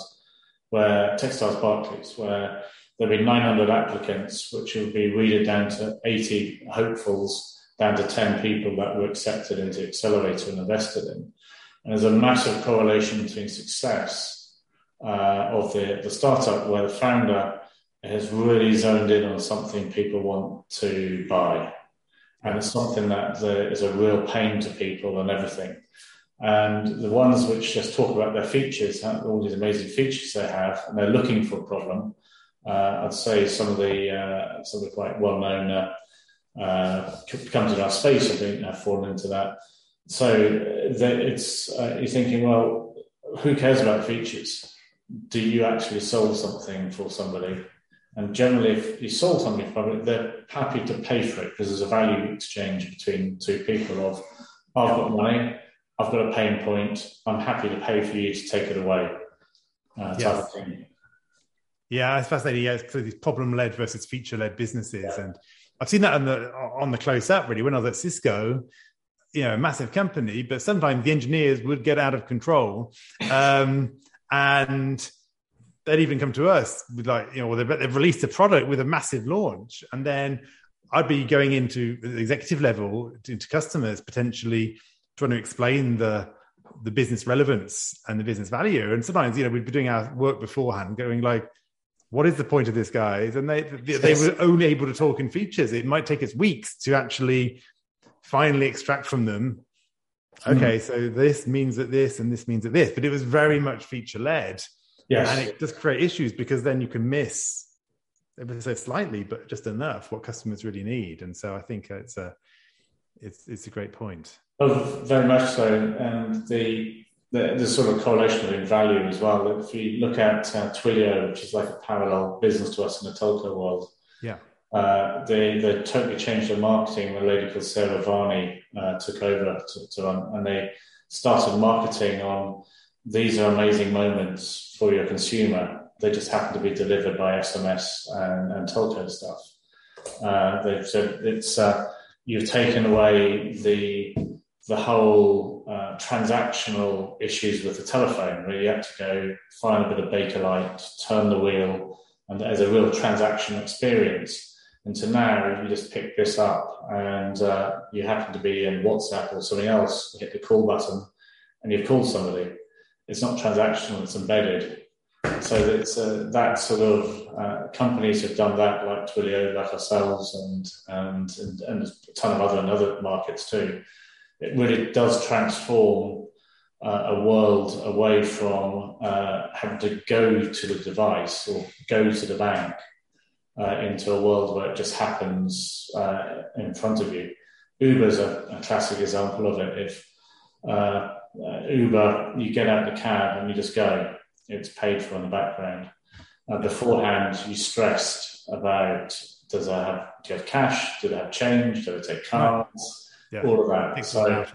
where 0.69 1.15
Techstars 1.17 1.59
Barclays, 1.61 2.17
where 2.17 2.63
there'd 2.97 3.17
be 3.17 3.23
900 3.23 3.69
applicants, 3.69 4.53
which 4.53 4.75
would 4.75 4.93
be 4.93 5.15
weeded 5.15 5.45
down 5.45 5.69
to 5.69 5.99
80 6.05 6.67
hopefuls, 6.71 7.59
down 7.79 7.95
to 7.97 8.03
10 8.03 8.41
people 8.41 8.75
that 8.75 8.95
were 8.95 9.09
accepted 9.09 9.57
into 9.57 9.87
Accelerator 9.87 10.51
and 10.51 10.59
invested 10.59 11.05
in. 11.05 11.31
And 11.83 11.93
there's 11.93 12.03
a 12.03 12.11
massive 12.11 12.63
correlation 12.63 13.23
between 13.23 13.49
success 13.49 14.59
uh, 15.03 15.49
of 15.51 15.73
the, 15.73 15.99
the 16.03 16.11
startup, 16.11 16.67
where 16.67 16.83
the 16.83 16.89
founder 16.89 17.59
has 18.03 18.31
really 18.31 18.75
zoned 18.75 19.09
in 19.09 19.25
on 19.25 19.39
something 19.39 19.91
people 19.91 20.21
want 20.21 20.69
to 20.69 21.25
buy 21.27 21.73
and 22.43 22.57
it's 22.57 22.71
something 22.71 23.09
that 23.09 23.41
is 23.43 23.81
a 23.81 23.93
real 23.93 24.25
pain 24.27 24.59
to 24.61 24.69
people 24.69 25.19
and 25.21 25.29
everything. 25.29 25.75
And 26.39 27.01
the 27.01 27.09
ones 27.09 27.45
which 27.45 27.73
just 27.73 27.95
talk 27.95 28.15
about 28.15 28.33
their 28.33 28.43
features, 28.43 29.03
all 29.03 29.43
these 29.43 29.53
amazing 29.53 29.89
features 29.89 30.33
they 30.33 30.47
have, 30.47 30.83
and 30.87 30.97
they're 30.97 31.11
looking 31.11 31.43
for 31.43 31.59
a 31.59 31.63
problem. 31.63 32.15
Uh, 32.65 33.03
I'd 33.05 33.13
say 33.13 33.47
some 33.47 33.67
of 33.67 33.77
the 33.77 34.09
uh, 34.09 34.63
some 34.63 34.79
of 34.79 34.89
the 34.89 34.95
quite 34.95 35.19
well-known 35.19 35.71
uh, 35.71 35.93
uh 36.59 37.19
companies 37.51 37.77
in 37.77 37.83
our 37.83 37.91
space, 37.91 38.31
I 38.31 38.35
think, 38.35 38.63
have 38.63 38.83
fallen 38.83 39.11
into 39.11 39.27
that. 39.29 39.57
So 40.07 40.35
it's 40.35 41.71
uh, 41.71 41.97
you're 41.99 42.07
thinking, 42.07 42.47
well, 42.47 42.95
who 43.39 43.55
cares 43.55 43.81
about 43.81 44.05
features? 44.05 44.75
Do 45.27 45.39
you 45.39 45.63
actually 45.63 45.99
solve 45.99 46.37
something 46.37 46.89
for 46.91 47.09
somebody? 47.11 47.63
And 48.15 48.35
generally, 48.35 48.71
if 48.71 49.01
you 49.01 49.09
solve 49.09 49.41
something 49.41 49.73
them, 49.73 50.03
they're 50.03 50.43
happy 50.49 50.83
to 50.85 50.93
pay 50.95 51.23
for 51.23 51.43
it 51.43 51.51
because 51.51 51.69
there's 51.69 51.81
a 51.81 51.85
value 51.85 52.33
exchange 52.33 52.89
between 52.89 53.39
two 53.39 53.63
people 53.63 54.05
of, 54.05 54.23
I've 54.75 54.95
got 54.97 55.11
money, 55.11 55.55
I've 55.97 56.11
got 56.11 56.27
a 56.27 56.33
pain 56.33 56.63
point, 56.63 57.09
I'm 57.25 57.39
happy 57.39 57.69
to 57.69 57.79
pay 57.79 58.01
for 58.01 58.17
you 58.17 58.33
to 58.33 58.47
take 58.47 58.63
it 58.63 58.77
away. 58.77 59.11
Uh, 59.99 60.15
yes. 60.19 60.55
Yeah, 61.89 62.19
it's 62.19 62.29
fascinating. 62.29 62.63
Yeah, 62.63 62.73
it's 62.73 62.93
these 62.93 63.15
problem-led 63.15 63.75
versus 63.75 64.05
feature-led 64.05 64.55
businesses, 64.55 65.13
yeah. 65.17 65.25
and 65.25 65.35
I've 65.81 65.89
seen 65.89 66.01
that 66.01 66.13
on 66.13 66.23
the 66.23 66.49
on 66.79 66.89
the 66.89 66.97
close 66.97 67.29
up. 67.29 67.49
Really, 67.49 67.63
when 67.63 67.73
I 67.73 67.79
was 67.79 67.87
at 67.87 67.95
Cisco, 67.97 68.63
you 69.33 69.43
know, 69.43 69.55
a 69.55 69.57
massive 69.57 69.91
company, 69.91 70.41
but 70.41 70.61
sometimes 70.61 71.03
the 71.03 71.11
engineers 71.11 71.61
would 71.61 71.83
get 71.83 71.99
out 71.99 72.13
of 72.13 72.27
control, 72.27 72.93
um, 73.29 73.99
and 74.31 75.11
they'd 75.85 75.99
even 75.99 76.19
come 76.19 76.31
to 76.33 76.49
us 76.49 76.83
with 76.95 77.07
like 77.07 77.33
you 77.33 77.41
know 77.41 77.55
they've, 77.55 77.67
they've 77.67 77.95
released 77.95 78.23
a 78.23 78.27
product 78.27 78.67
with 78.67 78.79
a 78.79 78.85
massive 78.85 79.25
launch. 79.25 79.83
And 79.91 80.05
then 80.05 80.41
i'd 80.93 81.07
be 81.07 81.23
going 81.23 81.53
into 81.53 81.97
the 82.01 82.17
executive 82.17 82.59
level 82.59 83.13
into 83.29 83.47
customers 83.47 84.01
potentially 84.01 84.77
trying 85.15 85.31
to 85.31 85.37
explain 85.37 85.95
the 85.95 86.27
the 86.83 86.91
business 86.91 87.25
relevance 87.25 87.99
and 88.07 88.19
the 88.19 88.23
business 88.23 88.49
value. 88.49 88.93
And 88.93 89.03
sometimes 89.03 89.37
you 89.37 89.43
know 89.43 89.49
we'd 89.49 89.65
be 89.65 89.71
doing 89.71 89.89
our 89.89 90.13
work 90.15 90.39
beforehand 90.39 90.97
going 90.97 91.21
like 91.21 91.47
what 92.09 92.25
is 92.27 92.35
the 92.35 92.43
point 92.43 92.67
of 92.67 92.75
this 92.75 92.89
guys? 92.89 93.35
And 93.37 93.49
they 93.49 93.61
they, 93.61 93.97
they 93.97 94.13
were 94.13 94.35
only 94.39 94.65
able 94.65 94.85
to 94.87 94.93
talk 94.93 95.19
in 95.19 95.29
features. 95.29 95.71
It 95.71 95.85
might 95.85 96.05
take 96.05 96.21
us 96.23 96.35
weeks 96.35 96.75
to 96.79 96.93
actually 96.93 97.61
finally 98.21 98.67
extract 98.67 99.07
from 99.07 99.25
them 99.25 99.65
okay 100.47 100.77
mm. 100.77 100.81
so 100.81 101.09
this 101.09 101.45
means 101.45 101.75
that 101.75 101.91
this 101.91 102.19
and 102.19 102.31
this 102.31 102.47
means 102.47 102.63
that 102.63 102.73
this. 102.73 102.91
But 102.91 103.05
it 103.05 103.09
was 103.09 103.23
very 103.23 103.59
much 103.59 103.85
feature 103.85 104.19
led 104.19 104.61
Yes. 105.11 105.29
And 105.29 105.49
it 105.49 105.59
does 105.59 105.73
create 105.73 106.01
issues 106.01 106.31
because 106.31 106.63
then 106.63 106.79
you 106.79 106.87
can 106.87 107.09
miss 107.09 107.65
ever 108.39 108.61
so 108.61 108.73
slightly, 108.73 109.23
but 109.23 109.49
just 109.49 109.67
enough 109.67 110.09
what 110.09 110.23
customers 110.23 110.63
really 110.63 110.85
need. 110.85 111.21
And 111.21 111.35
so 111.35 111.53
I 111.53 111.61
think 111.61 111.89
it's 111.89 112.15
a 112.15 112.33
it's 113.19 113.49
it's 113.49 113.67
a 113.67 113.69
great 113.69 113.91
point. 113.91 114.39
Oh, 114.61 115.01
very 115.03 115.27
much 115.27 115.49
so. 115.51 115.67
And 115.99 116.47
the 116.47 117.03
the, 117.33 117.55
the 117.57 117.67
sort 117.67 117.93
of 117.93 118.01
correlation 118.01 118.53
in 118.53 118.65
value 118.65 118.99
as 118.99 119.19
well. 119.19 119.59
If 119.59 119.75
you 119.75 119.99
look 119.99 120.17
at 120.17 120.55
uh, 120.55 120.71
Twilio, 120.71 121.29
which 121.29 121.43
is 121.43 121.53
like 121.53 121.67
a 121.67 121.79
parallel 121.85 122.39
business 122.39 122.73
to 122.75 122.83
us 122.83 123.03
in 123.03 123.11
the 123.11 123.17
telco 123.19 123.53
world, 123.53 123.89
yeah, 124.23 124.37
uh, 124.71 125.25
they 125.25 125.59
they 125.59 125.83
totally 125.83 126.15
changed 126.15 126.49
their 126.49 126.57
marketing. 126.57 127.17
A 127.17 127.19
lady 127.19 127.51
called 127.51 127.65
Sara 127.65 128.01
Varni 128.01 128.61
uh, 128.77 128.97
took 128.97 129.21
over 129.21 129.61
to, 129.73 129.89
to 129.89 130.03
run, 130.03 130.35
and 130.35 130.45
they 130.45 130.71
started 131.09 131.57
marketing 131.57 132.21
on 132.21 132.63
these 133.05 133.39
are 133.39 133.51
amazing 133.51 133.91
moments 133.91 134.75
for 134.77 134.93
your 134.93 135.05
consumer. 135.05 135.89
They 135.99 136.11
just 136.11 136.31
happen 136.31 136.53
to 136.53 136.59
be 136.59 136.75
delivered 136.75 137.17
by 137.17 137.39
SMS 137.39 138.05
and, 138.09 138.51
and 138.51 138.67
telco 138.67 139.09
stuff. 139.09 139.39
Uh, 140.23 140.63
they've 140.63 140.87
said 140.87 141.19
it's 141.23 141.57
uh, 141.57 141.91
you've 142.25 142.49
taken 142.49 142.85
away 142.85 143.53
the 143.53 144.15
the 144.67 144.75
whole 144.75 145.65
uh, 145.67 145.97
transactional 145.97 147.17
issues 147.19 147.63
with 147.63 147.77
the 147.77 147.83
telephone, 147.83 148.45
where 148.45 148.61
you 148.61 148.67
had 148.67 148.83
to 148.83 148.93
go 148.97 149.35
find 149.59 149.85
a 149.85 149.89
bit 149.89 149.99
of 149.99 150.11
Bakelite, 150.11 151.07
turn 151.07 151.29
the 151.29 151.39
wheel, 151.39 151.99
and 152.29 152.39
there's 152.39 152.59
a 152.59 152.71
real 152.71 152.91
transaction 152.91 153.57
experience. 153.57 154.47
And 154.85 154.95
to 154.95 155.07
now, 155.07 155.61
you 155.61 155.69
just 155.69 155.91
pick 155.91 156.17
this 156.17 156.39
up 156.39 156.87
and 156.91 157.39
uh, 157.41 157.79
you 157.93 158.03
happen 158.03 158.33
to 158.33 158.39
be 158.39 158.65
in 158.65 158.81
WhatsApp 158.81 159.33
or 159.33 159.41
something 159.41 159.67
else, 159.67 160.15
hit 160.19 160.33
the 160.33 160.39
call 160.39 160.65
button, 160.65 161.05
and 161.61 161.71
you've 161.71 161.87
called 161.87 162.07
somebody. 162.07 162.51
It's 163.07 163.21
not 163.21 163.39
transactional; 163.39 164.03
it's 164.03 164.15
embedded. 164.15 164.83
So 165.41 165.55
it's 165.55 165.97
uh, 165.97 166.29
that 166.33 166.59
sort 166.59 166.81
of 166.81 167.27
uh, 167.37 167.67
companies 167.73 168.21
have 168.21 168.37
done 168.37 168.57
that, 168.57 168.85
like 168.85 169.07
Twilio, 169.07 169.55
like 169.55 169.73
ourselves, 169.73 170.35
and, 170.35 170.67
and 170.87 171.37
and 171.37 171.61
and 171.61 171.83
a 171.83 172.13
ton 172.13 172.35
of 172.35 172.41
other 172.41 172.59
and 172.59 172.69
other 172.69 173.01
markets 173.01 173.49
too 173.49 173.83
it 174.41 174.57
really 174.57 174.91
does 174.91 175.25
transform 175.27 176.27
uh, 176.83 177.13
a 177.15 177.23
world 177.23 177.79
away 177.85 178.23
from 178.23 178.95
uh, 179.01 179.43
having 179.53 179.77
to 179.77 180.01
go 180.07 180.51
to 180.51 180.67
the 180.67 180.83
device 180.83 181.47
or 181.47 181.65
go 181.87 182.11
to 182.11 182.25
the 182.25 182.35
bank 182.35 182.73
uh, 183.59 183.77
into 183.81 184.11
a 184.11 184.21
world 184.21 184.55
where 184.55 184.71
it 184.71 184.75
just 184.75 184.95
happens 184.95 185.89
in 186.57 186.73
front 186.73 186.99
of 186.99 187.13
you. 187.13 187.31
Uber 187.79 188.07
is 188.07 188.17
a, 188.17 188.47
a, 188.49 188.61
classic 188.63 188.99
example 188.99 189.45
of 189.47 189.59
it. 189.59 189.77
If 189.77 190.07
uh, 191.39 191.45
uh, 191.45 191.67
Uber, 191.67 192.35
you 192.37 192.53
get 192.53 192.67
out 192.67 192.85
the 192.85 192.99
cab 192.99 193.37
and 193.37 193.49
you 193.49 193.55
just 193.55 193.75
go, 193.75 194.15
it's 194.49 194.69
paid 194.69 195.01
for 195.01 195.15
in 195.15 195.23
the 195.23 195.27
background. 195.27 195.89
beforehand, 196.61 197.39
you 197.47 197.55
stressed 197.55 198.49
about 198.49 199.19
does 199.49 199.67
I 199.67 199.83
have 199.83 200.07
do 200.23 200.33
you 200.33 200.39
have 200.39 200.47
cash? 200.47 201.01
Do 201.01 201.09
they 201.09 201.17
have 201.17 201.31
change? 201.31 201.85
Do 201.85 201.99
they 201.99 202.01
take 202.01 202.27
cards? 202.27 203.01
yeah. 203.31 203.41
all 203.43 203.61
of 203.61 203.69
that. 203.69 204.05
So 204.05 204.45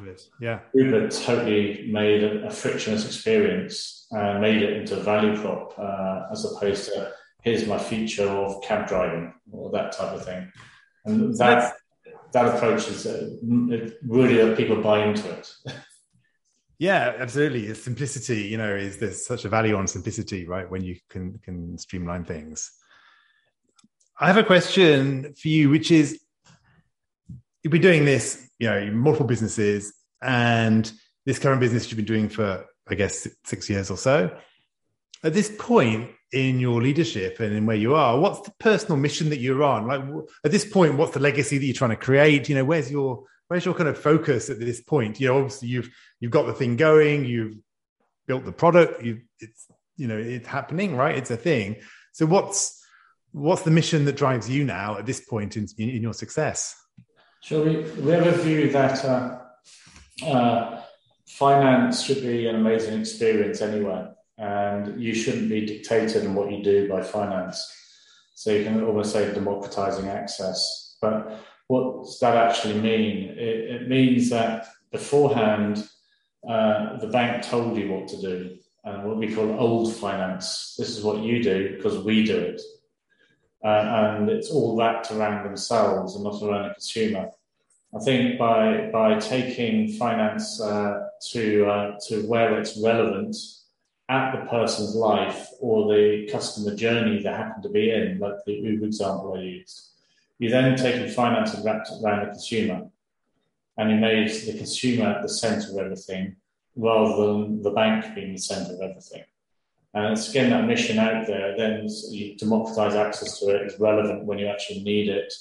yeah, 0.41 0.61
Uber 0.75 1.09
totally 1.09 1.89
made 1.91 2.23
a, 2.23 2.47
a, 2.47 2.51
frictionless 2.51 3.07
experience 3.07 4.07
and 4.11 4.41
made 4.41 4.63
it 4.63 4.77
into 4.77 4.99
a 4.99 5.03
value 5.03 5.37
prop 5.41 5.79
uh, 5.79 6.27
as 6.31 6.45
opposed 6.45 6.93
to 6.93 7.13
here's 7.43 7.67
my 7.67 7.79
feature 7.79 8.29
of 8.29 8.63
cab 8.63 8.87
driving 8.87 9.33
or 9.51 9.71
that 9.71 9.93
type 9.93 10.13
of 10.13 10.25
thing. 10.25 10.51
And 11.05 11.37
that 11.39 11.75
that 12.33 12.55
approach 12.55 12.89
is 12.89 13.07
uh, 13.07 13.31
really 14.07 14.43
uh, 14.43 14.55
people 14.57 14.83
buy 14.83 15.05
into 15.05 15.29
it. 15.31 15.51
Yeah, 16.79 17.15
absolutely. 17.19 17.67
It's 17.67 17.83
simplicity, 17.83 18.43
you 18.43 18.59
know, 18.59 18.75
is 18.75 18.99
there's 18.99 19.25
such 19.27 19.45
a 19.45 19.49
value 19.49 19.77
on 19.77 19.87
simplicity, 19.87 20.47
right? 20.47 20.71
When 20.71 20.83
you 20.85 20.97
can 21.09 21.39
can 21.39 21.79
streamline 21.79 22.25
things. 22.25 22.71
I 24.19 24.27
have 24.27 24.37
a 24.37 24.45
question 24.45 25.35
for 25.35 25.49
you, 25.49 25.71
which 25.71 25.91
is 25.91 26.21
you've 27.63 27.71
been 27.71 27.83
doing 27.83 28.05
this, 28.05 28.49
you 28.59 28.69
know, 28.69 28.91
multiple 28.93 29.27
businesses, 29.27 29.93
and 30.23 30.91
this 31.25 31.39
current 31.39 31.61
business 31.61 31.91
you've 31.91 31.97
been 31.97 32.05
doing 32.05 32.29
for, 32.29 32.65
I 32.89 32.95
guess, 32.95 33.27
six 33.45 33.71
years 33.71 33.91
or 33.91 33.97
so. 33.97 34.37
At 35.25 35.33
this 35.33 35.51
point 35.59 36.11
in 36.33 36.61
your 36.61 36.83
leadership 36.83 37.41
and 37.41 37.55
in 37.55 37.67
where 37.67 37.77
you 37.77 37.95
are, 37.95 38.19
what's 38.19 38.41
the 38.41 38.53
personal 38.59 38.97
mission 38.97 39.31
that 39.31 39.39
you're 39.39 39.63
on? 39.63 39.87
Like 39.87 40.03
at 40.45 40.51
this 40.51 40.65
point, 40.65 40.97
what's 40.97 41.13
the 41.13 41.21
legacy 41.21 41.57
that 41.57 41.65
you're 41.65 41.75
trying 41.75 41.91
to 41.91 41.97
create? 41.97 42.49
You 42.49 42.55
know, 42.55 42.65
where's 42.65 42.91
your 42.91 43.25
where's 43.49 43.65
your 43.65 43.75
kind 43.75 43.89
of 43.89 43.99
focus 43.99 44.51
at 44.51 44.59
this 44.59 44.81
point? 44.81 45.21
You 45.21 45.29
know, 45.29 45.39
obviously 45.39 45.69
you've 45.69 45.91
you've 46.21 46.33
got 46.33 46.47
the 46.47 46.53
thing 46.53 46.77
going, 46.77 47.25
you've 47.25 47.57
built 48.27 48.45
the 48.45 48.53
product, 48.53 49.03
you 49.03 49.21
it's 49.41 49.67
you 49.97 50.09
know 50.09 50.19
it's 50.19 50.49
happening, 50.49 50.97
right? 50.97 51.17
It's 51.17 51.31
a 51.31 51.37
thing. 51.37 51.77
So 52.13 52.27
what's 52.27 52.83
what's 53.33 53.63
the 53.63 53.71
mission 53.71 54.05
that 54.07 54.17
drives 54.17 54.49
you 54.49 54.65
now 54.65 54.99
at 54.99 55.07
this 55.07 55.21
point 55.21 55.57
in, 55.57 55.67
in, 55.79 55.91
in 55.91 56.03
your 56.03 56.15
success? 56.15 56.75
Sure. 57.43 57.65
We, 57.65 57.77
we 58.01 58.13
have 58.13 58.27
a 58.27 58.33
view 58.43 58.71
that 58.73 59.05
uh, 59.05 59.39
uh, 60.25 60.83
finance 61.29 62.03
should 62.03 62.23
be 62.23 62.49
an 62.49 62.57
amazing 62.57 63.01
experience 63.01 63.61
anyway, 63.61 64.09
and 64.39 65.01
you 65.01 65.15
shouldn't 65.15 65.49
be 65.49 65.67
dictated 65.67 66.25
in 66.25 66.35
what 66.35 66.51
you 66.51 66.63
do 66.65 66.89
by 66.89 67.03
finance. 67.03 67.73
So 68.35 68.51
you 68.51 68.65
can 68.65 68.83
almost 68.83 69.13
say 69.13 69.33
democratizing 69.33 70.09
access. 70.09 70.97
But 71.01 71.39
what 71.69 72.05
does 72.05 72.19
that 72.21 72.37
actually 72.37 72.81
mean? 72.81 73.31
It, 73.31 73.71
it 73.71 73.89
means 73.89 74.31
that 74.31 74.67
beforehand, 74.93 75.89
uh, 76.49 76.99
the 76.99 77.09
bank 77.09 77.43
told 77.43 77.77
you 77.77 77.91
what 77.93 78.09
to 78.09 78.21
do, 78.21 78.57
and 78.85 79.05
what 79.05 79.17
we 79.17 79.35
call 79.35 79.59
old 79.59 79.95
finance. 79.97 80.77
This 80.79 80.91
is 80.91 81.03
what 81.03 81.23
you 81.23 81.43
do 81.43 81.77
because 81.77 81.99
we 81.99 82.25
do 82.25 82.37
it 82.37 82.61
uh, 83.67 84.17
and 84.19 84.29
it's 84.29 84.51
all 84.51 84.77
wrapped 84.77 85.11
around 85.11 85.45
themselves 85.45 86.15
and 86.15 86.25
not 86.25 86.41
around 86.43 86.69
the 86.69 86.75
consumer. 86.75 87.31
I 87.95 87.99
think 88.01 88.39
by 88.39 88.91
by 88.93 89.19
taking 89.19 89.93
finance 89.93 90.61
uh, 90.61 91.09
to 91.33 91.67
uh, 91.67 91.99
to 92.09 92.29
where 92.29 92.59
it's 92.59 92.81
relevant 92.83 93.37
at 94.09 94.33
the 94.33 94.49
person's 94.49 94.95
life 94.95 95.49
or 95.61 95.93
the 95.93 96.29
customer 96.31 96.77
journey 96.77 97.23
they 97.23 97.29
happen 97.29 97.63
to 97.63 97.69
be 97.69 97.91
in, 97.91 98.19
like 98.21 98.37
the 98.45 98.53
Uber 98.53 98.87
example 98.87 99.35
I 99.37 99.43
used, 99.43 99.91
you 100.39 100.51
then 100.51 100.77
taking 100.77 101.09
finance 101.09 101.55
and 101.55 101.65
wrapped 101.65 101.89
it 101.91 102.03
around 102.03 102.27
the 102.27 102.33
consumer, 102.33 102.89
and 103.79 103.91
you 103.91 103.97
made 103.97 104.29
the 104.29 104.57
consumer 104.57 105.07
at 105.07 105.23
the 105.23 105.29
centre 105.29 105.71
of 105.71 105.79
everything 105.79 106.37
rather 106.77 107.17
than 107.17 107.63
the 107.63 107.71
bank 107.71 108.15
being 108.15 108.33
the 108.33 108.39
centre 108.39 108.75
of 108.75 108.81
everything. 108.81 109.25
And 109.95 110.13
it's 110.13 110.31
getting 110.31 110.51
that 110.51 110.67
mission 110.67 110.99
out 110.99 111.27
there, 111.27 111.57
then 111.57 111.89
you 112.11 112.37
democratize 112.37 112.95
access 112.95 113.39
to 113.41 113.47
it 113.47 113.67
is 113.67 113.81
relevant 113.81 114.25
when 114.25 114.39
you 114.39 114.47
actually 114.47 114.83
need 114.83 115.09
it. 115.09 115.33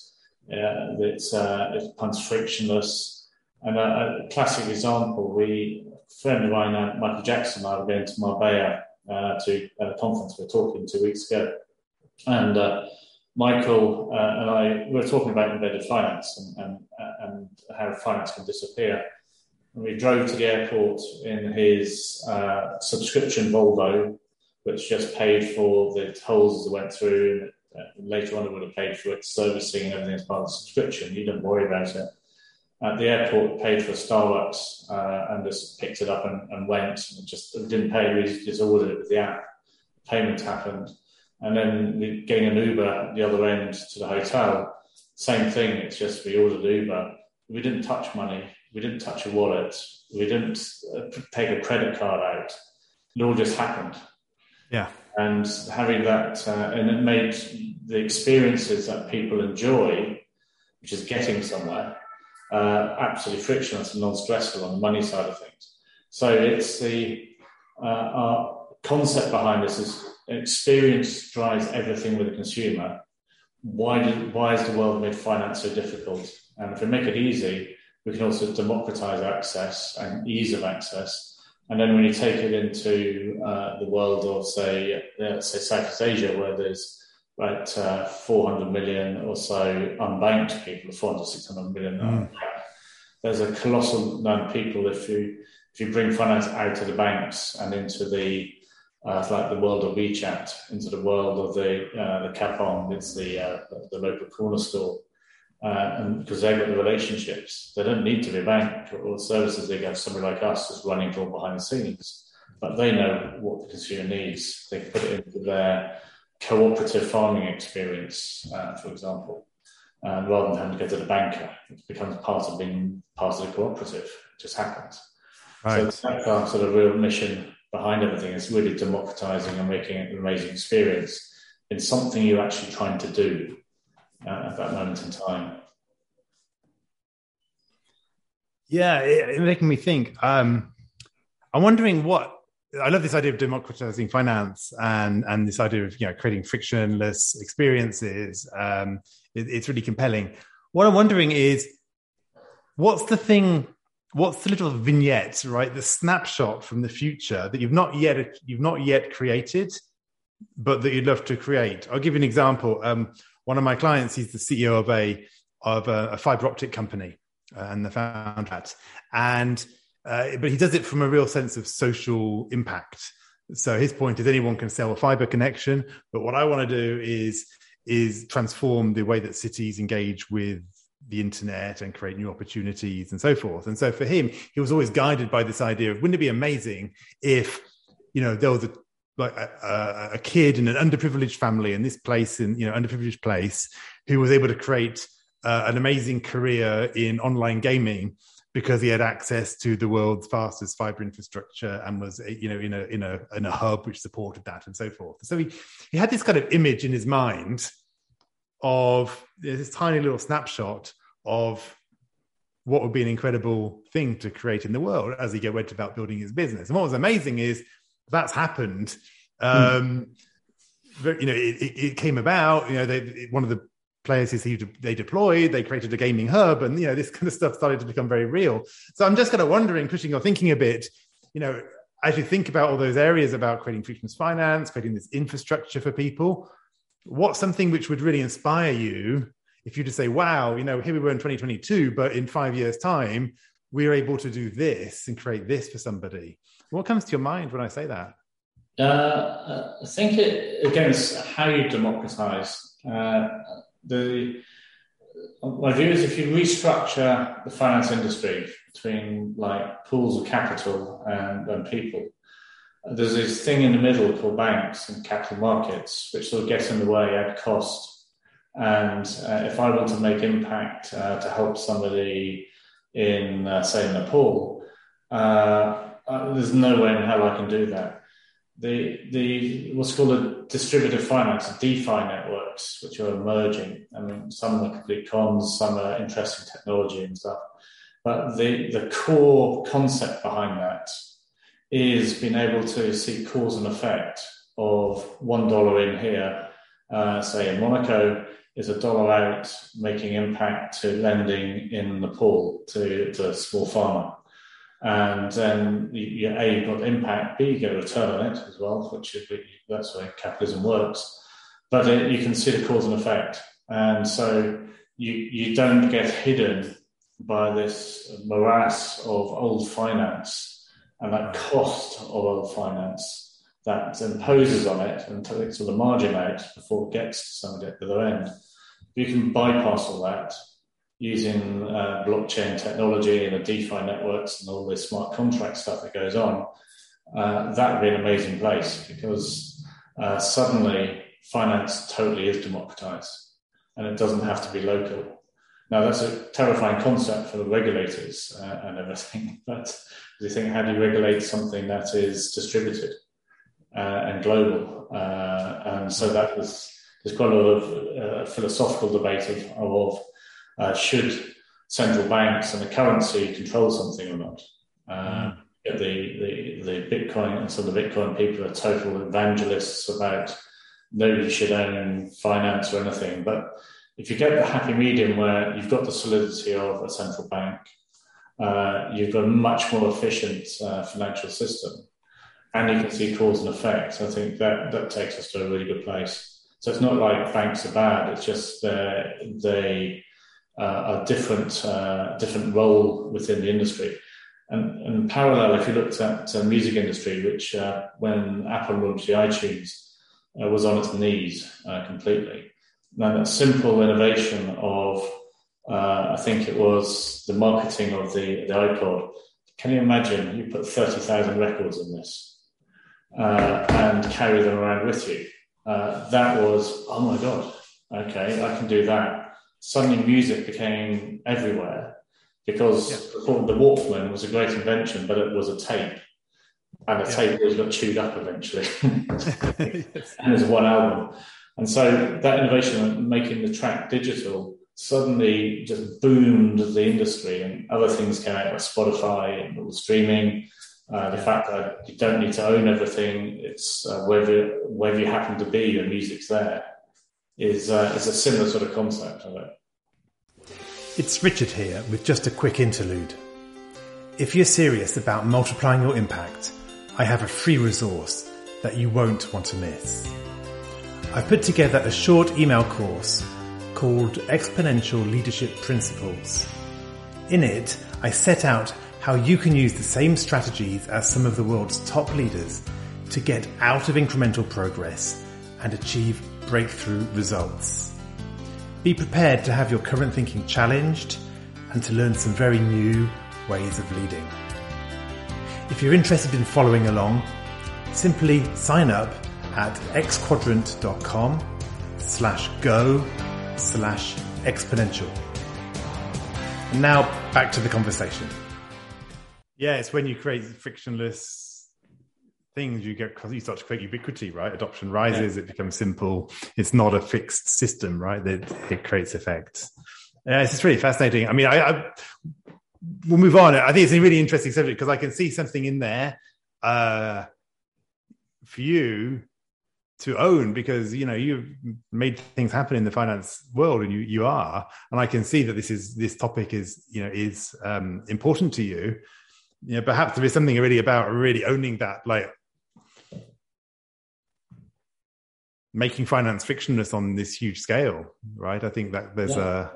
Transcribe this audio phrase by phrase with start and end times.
[0.49, 1.91] Uh, it's, uh,
[2.29, 3.27] frictionless.
[3.63, 7.85] And a, a, classic example, we, a friend of mine, uh, Michael Jackson, I were
[7.85, 11.57] going to Marbella uh, to a conference we were talking two weeks ago.
[12.27, 12.85] And uh,
[13.35, 16.79] Michael uh, and I were talking about embedded finance and, and,
[17.19, 19.03] and how finance can disappear.
[19.73, 24.17] And we drove to the airport in his uh, subscription Volvo,
[24.63, 27.51] which just paid for the tolls as it went through.
[27.77, 30.47] Uh, later on, it would have paid for its servicing and everything as part of
[30.47, 31.13] the subscription.
[31.13, 32.09] You didn't worry about it.
[32.81, 37.01] At the airport, paid for Starbucks uh, and just picked it up and, and went.
[37.17, 38.13] And just didn't pay.
[38.13, 39.43] We just ordered it with the app.
[40.07, 40.89] Payment happened,
[41.41, 44.75] and then getting an Uber at the other end to the hotel.
[45.15, 45.71] Same thing.
[45.77, 47.15] It's just we ordered Uber.
[47.49, 48.43] We didn't touch money.
[48.73, 49.75] We didn't touch a wallet.
[50.13, 50.59] We didn't
[50.95, 51.01] uh,
[51.31, 52.55] take a credit card out.
[53.15, 53.95] It all just happened
[54.71, 54.89] yeah.
[55.17, 57.33] And having that, uh, and it made
[57.85, 60.21] the experiences that people enjoy,
[60.81, 61.97] which is getting somewhere,
[62.51, 65.77] uh, absolutely frictionless and non-stressful on the money side of things.
[66.09, 67.29] So it's the
[67.81, 73.01] uh, our concept behind this is experience drives everything with the consumer.
[73.61, 76.29] Why did why is the world made finance so difficult?
[76.57, 81.35] And if we make it easy, we can also democratize access and ease of access
[81.69, 86.01] and then when you take it into uh, the world of, say, uh, say Southeast
[86.01, 87.01] Asia, where there's
[87.37, 92.29] about uh, 400 million or so unbanked people, 400, 600 million, mm.
[93.23, 94.87] there's a colossal number of people.
[94.87, 95.37] If you
[95.73, 98.49] if you bring finance out of the banks and into the
[99.05, 103.13] uh, like the world of WeChat, into the world of the uh, the Kapong, it's
[103.15, 103.59] the, uh,
[103.91, 104.99] the local corner store
[105.65, 109.17] uh, and because they've got the relationships, they don't need to be a bank or
[109.17, 109.67] services.
[109.67, 112.31] They have somebody like us just running it all behind the scenes,
[112.61, 114.67] but they know what the consumer needs.
[114.69, 115.99] They put it into their
[116.39, 119.47] cooperative farming experience, uh, for example.
[120.03, 123.39] and rather than having to go to the banker, it becomes part of being part
[123.39, 124.03] of the cooperative.
[124.03, 125.01] It just happens.
[125.63, 125.91] Right.
[125.91, 130.11] So that's our sort of real mission behind everything is really democratizing and making it
[130.11, 131.13] an amazing experience
[131.69, 133.57] in something you're actually trying to do
[134.25, 135.57] uh, at that moment in time.
[138.67, 140.15] Yeah, it's making me think.
[140.23, 140.73] Um,
[141.53, 142.31] I'm wondering what
[142.81, 146.43] I love this idea of democratizing finance and and this idea of you know creating
[146.43, 148.49] frictionless experiences.
[148.57, 148.99] Um,
[149.33, 150.33] it, it's really compelling.
[150.71, 151.67] What I'm wondering is,
[152.75, 153.67] what's the thing?
[154.15, 155.73] What's the little vignette, right?
[155.73, 159.73] The snapshot from the future that you've not yet you've not yet created,
[160.55, 161.85] but that you'd love to create.
[161.91, 162.79] I'll give you an example.
[162.81, 165.27] Um, one of my clients, he's the CEO of a
[165.63, 167.17] of a, a fiber optic company,
[167.57, 168.73] uh, and the founder that,
[169.11, 169.65] and
[170.05, 173.11] uh, but he does it from a real sense of social impact.
[173.53, 176.73] So his point is anyone can sell a fiber connection, but what I want to
[176.73, 177.47] do is
[177.85, 180.63] is transform the way that cities engage with
[181.07, 183.67] the internet and create new opportunities and so forth.
[183.67, 186.27] And so for him, he was always guided by this idea of wouldn't it be
[186.27, 187.61] amazing if
[188.13, 188.71] you know there was a
[189.17, 193.21] like a, a, kid in an underprivileged family in this place in you know underprivileged
[193.21, 193.69] place
[194.07, 195.07] who was able to create
[195.43, 198.17] uh, an amazing career in online gaming
[198.53, 202.73] because he had access to the world's fastest fiber infrastructure and was you know in
[202.73, 205.51] a in a in a hub which supported that and so forth so he
[205.91, 207.69] he had this kind of image in his mind
[208.61, 210.93] of this tiny little snapshot
[211.25, 211.77] of
[212.63, 215.95] what would be an incredible thing to create in the world as he went about
[215.95, 217.63] building his business and what was amazing is
[218.09, 218.95] that's happened
[219.39, 220.07] um
[221.01, 221.21] mm.
[221.21, 223.61] you know it, it, came about you know they, one of the
[224.05, 227.27] players who he, they deployed, they created a gaming hub, and you know this kind
[227.27, 228.63] of stuff started to become very real.
[228.93, 230.85] So I'm just kind of wondering, pushing your thinking a bit,
[231.33, 231.61] you know,
[232.03, 235.91] as you think about all those areas about creating frictionless finance, creating this infrastructure for
[235.91, 236.49] people,
[237.05, 239.29] what's something which would really inspire you
[239.63, 242.55] if you just say, "Wow, you know, here we were in 2022, but in five
[242.55, 243.33] years' time,
[243.71, 246.37] we are able to do this and create this for somebody."
[246.69, 248.13] What comes to your mind when I say that?
[248.77, 252.75] Uh, I think it again is how you democratize.
[252.89, 253.29] Uh,
[253.85, 254.41] the
[255.41, 261.47] my view is if you restructure the finance industry between like pools of capital and,
[261.49, 262.07] and people,
[262.91, 266.69] there's this thing in the middle called banks and capital markets, which sort of get
[266.69, 268.05] in the way, at cost.
[268.55, 272.47] And uh, if I want to make impact uh, to help somebody
[272.93, 274.63] in, uh, say, Nepal,
[275.11, 278.03] uh, uh, there's no way in hell I can do that
[278.57, 283.85] the the what's called a distributed finance, DeFi networks, which are emerging.
[283.95, 287.39] I mean, some are complete cons, some are interesting technology and stuff.
[288.03, 290.89] But the the core concept behind that
[291.75, 294.21] is being able to see cause and effect
[294.57, 296.49] of one dollar in here,
[296.91, 303.09] uh, say in Monaco, is a dollar out making impact to lending in Nepal to,
[303.09, 304.15] a small farmer
[304.85, 308.59] and then you, A, you've got impact, B, you get a return on it as
[308.59, 309.27] well, which is,
[309.67, 311.23] that's the way capitalism works.
[311.71, 313.41] But it, you can see the cause and effect.
[313.67, 314.63] And so
[314.97, 316.77] you, you don't get hidden
[317.19, 320.54] by this morass of old finance
[321.01, 326.41] and that cost of finance that imposes on it and takes all the margin out
[326.55, 328.29] before it gets to somebody at the other end.
[328.95, 330.33] You can bypass all that
[330.99, 335.93] using uh, blockchain technology and the DeFi networks and all this smart contract stuff that
[335.93, 336.45] goes on,
[337.15, 339.65] uh, that would be an amazing place because
[340.01, 343.09] uh, suddenly finance totally is democratized
[343.77, 345.14] and it doesn't have to be local.
[345.71, 349.75] Now, that's a terrifying concept for the regulators uh, and everything, but
[350.21, 352.91] you think, how do you regulate something that is distributed
[353.75, 354.87] uh, and global?
[354.93, 356.71] Uh, and so that was,
[357.03, 359.99] there's quite a lot of philosophical debate of, of
[360.57, 361.33] uh, should
[361.67, 364.41] central banks and the currency control something or not?
[364.87, 365.37] Uh, mm.
[365.65, 370.35] the, the, the Bitcoin and some of the Bitcoin people are total evangelists about
[370.91, 373.23] nobody should own finance or anything.
[373.23, 373.49] But
[373.97, 377.59] if you get the happy medium where you've got the solidity of a central bank,
[378.39, 381.71] uh, you've got a much more efficient uh, financial system,
[382.53, 384.01] and you can see cause and effect.
[384.01, 386.41] I think that that takes us to a really good place.
[386.59, 389.03] So it's not like banks are bad; it's just uh,
[389.41, 390.03] they
[390.59, 393.97] uh, a different uh, different role within the industry.
[394.49, 399.07] And, and parallel, if you looked at the music industry, which uh, when Apple launched
[399.07, 399.93] the iTunes,
[400.41, 402.51] uh, was on its knees uh, completely.
[402.95, 405.09] Now that simple innovation of,
[405.69, 409.11] uh, I think it was the marketing of the, the iPod.
[409.57, 412.39] Can you imagine you put 30,000 records in this
[413.17, 415.27] and carry them around with you?
[415.65, 417.53] that was, oh my God,
[417.91, 419.25] okay, I can do that
[419.65, 421.97] suddenly music became everywhere
[422.45, 422.97] because yeah.
[423.23, 425.97] the Walkman was a great invention, but it was a tape.
[426.87, 427.15] And the yeah.
[427.15, 428.67] tape always got chewed up eventually.
[429.95, 430.15] yes.
[430.19, 431.15] And there's one album.
[431.57, 437.69] And so that innovation of making the track digital suddenly just boomed the industry and
[437.71, 440.49] other things came out like Spotify and all the streaming.
[440.93, 441.23] Uh, the yeah.
[441.23, 445.45] fact that you don't need to own everything, it's uh, wherever, wherever you happen to
[445.45, 446.63] be, your music's there,
[447.37, 449.49] is, uh, is a similar sort of concept of it.
[450.97, 453.13] It's Richard here with just a quick interlude.
[454.17, 456.51] If you're serious about multiplying your impact,
[456.97, 458.29] I have a free resource
[458.61, 460.09] that you won't want to miss.
[461.15, 463.25] I've put together a short email course
[463.73, 466.45] called Exponential Leadership Principles.
[467.29, 471.37] In it, I set out how you can use the same strategies as some of
[471.37, 472.63] the world's top leaders
[473.11, 475.25] to get out of incremental progress
[475.61, 477.93] and achieve breakthrough results.
[478.83, 481.17] Be prepared to have your current thinking challenged
[481.71, 483.07] and to learn some very new
[483.47, 484.27] ways of leading.
[485.69, 487.23] If you're interested in following along,
[487.93, 489.24] simply sign up
[489.55, 491.57] at xquadrant.com
[491.97, 493.03] slash go
[493.57, 495.09] slash exponential.
[496.71, 498.27] And now back to the conversation.
[499.57, 501.45] Yeah, it's when you create frictionless
[502.55, 504.53] things you get you start to create ubiquity right?
[504.53, 505.43] Adoption rises yeah.
[505.43, 506.31] it becomes simple.
[506.55, 508.23] It's not a fixed system right?
[508.23, 509.71] That it creates effects.
[510.25, 511.27] Yeah it's really fascinating.
[511.27, 511.91] I mean I, I
[513.07, 513.55] we'll move on.
[513.55, 516.19] I think it's a really interesting subject because i can see something in there
[516.63, 517.25] uh
[518.45, 519.23] for you
[519.97, 521.47] to own because you know you've
[521.91, 525.41] made things happen in the finance world and you you are and i can see
[525.41, 528.95] that this is this topic is you know is um important to you
[529.65, 532.29] you know perhaps there is something really about really owning that like
[535.75, 538.05] making finance fictionless on this huge scale,
[538.35, 538.63] right?
[538.63, 539.69] I think that there's yeah.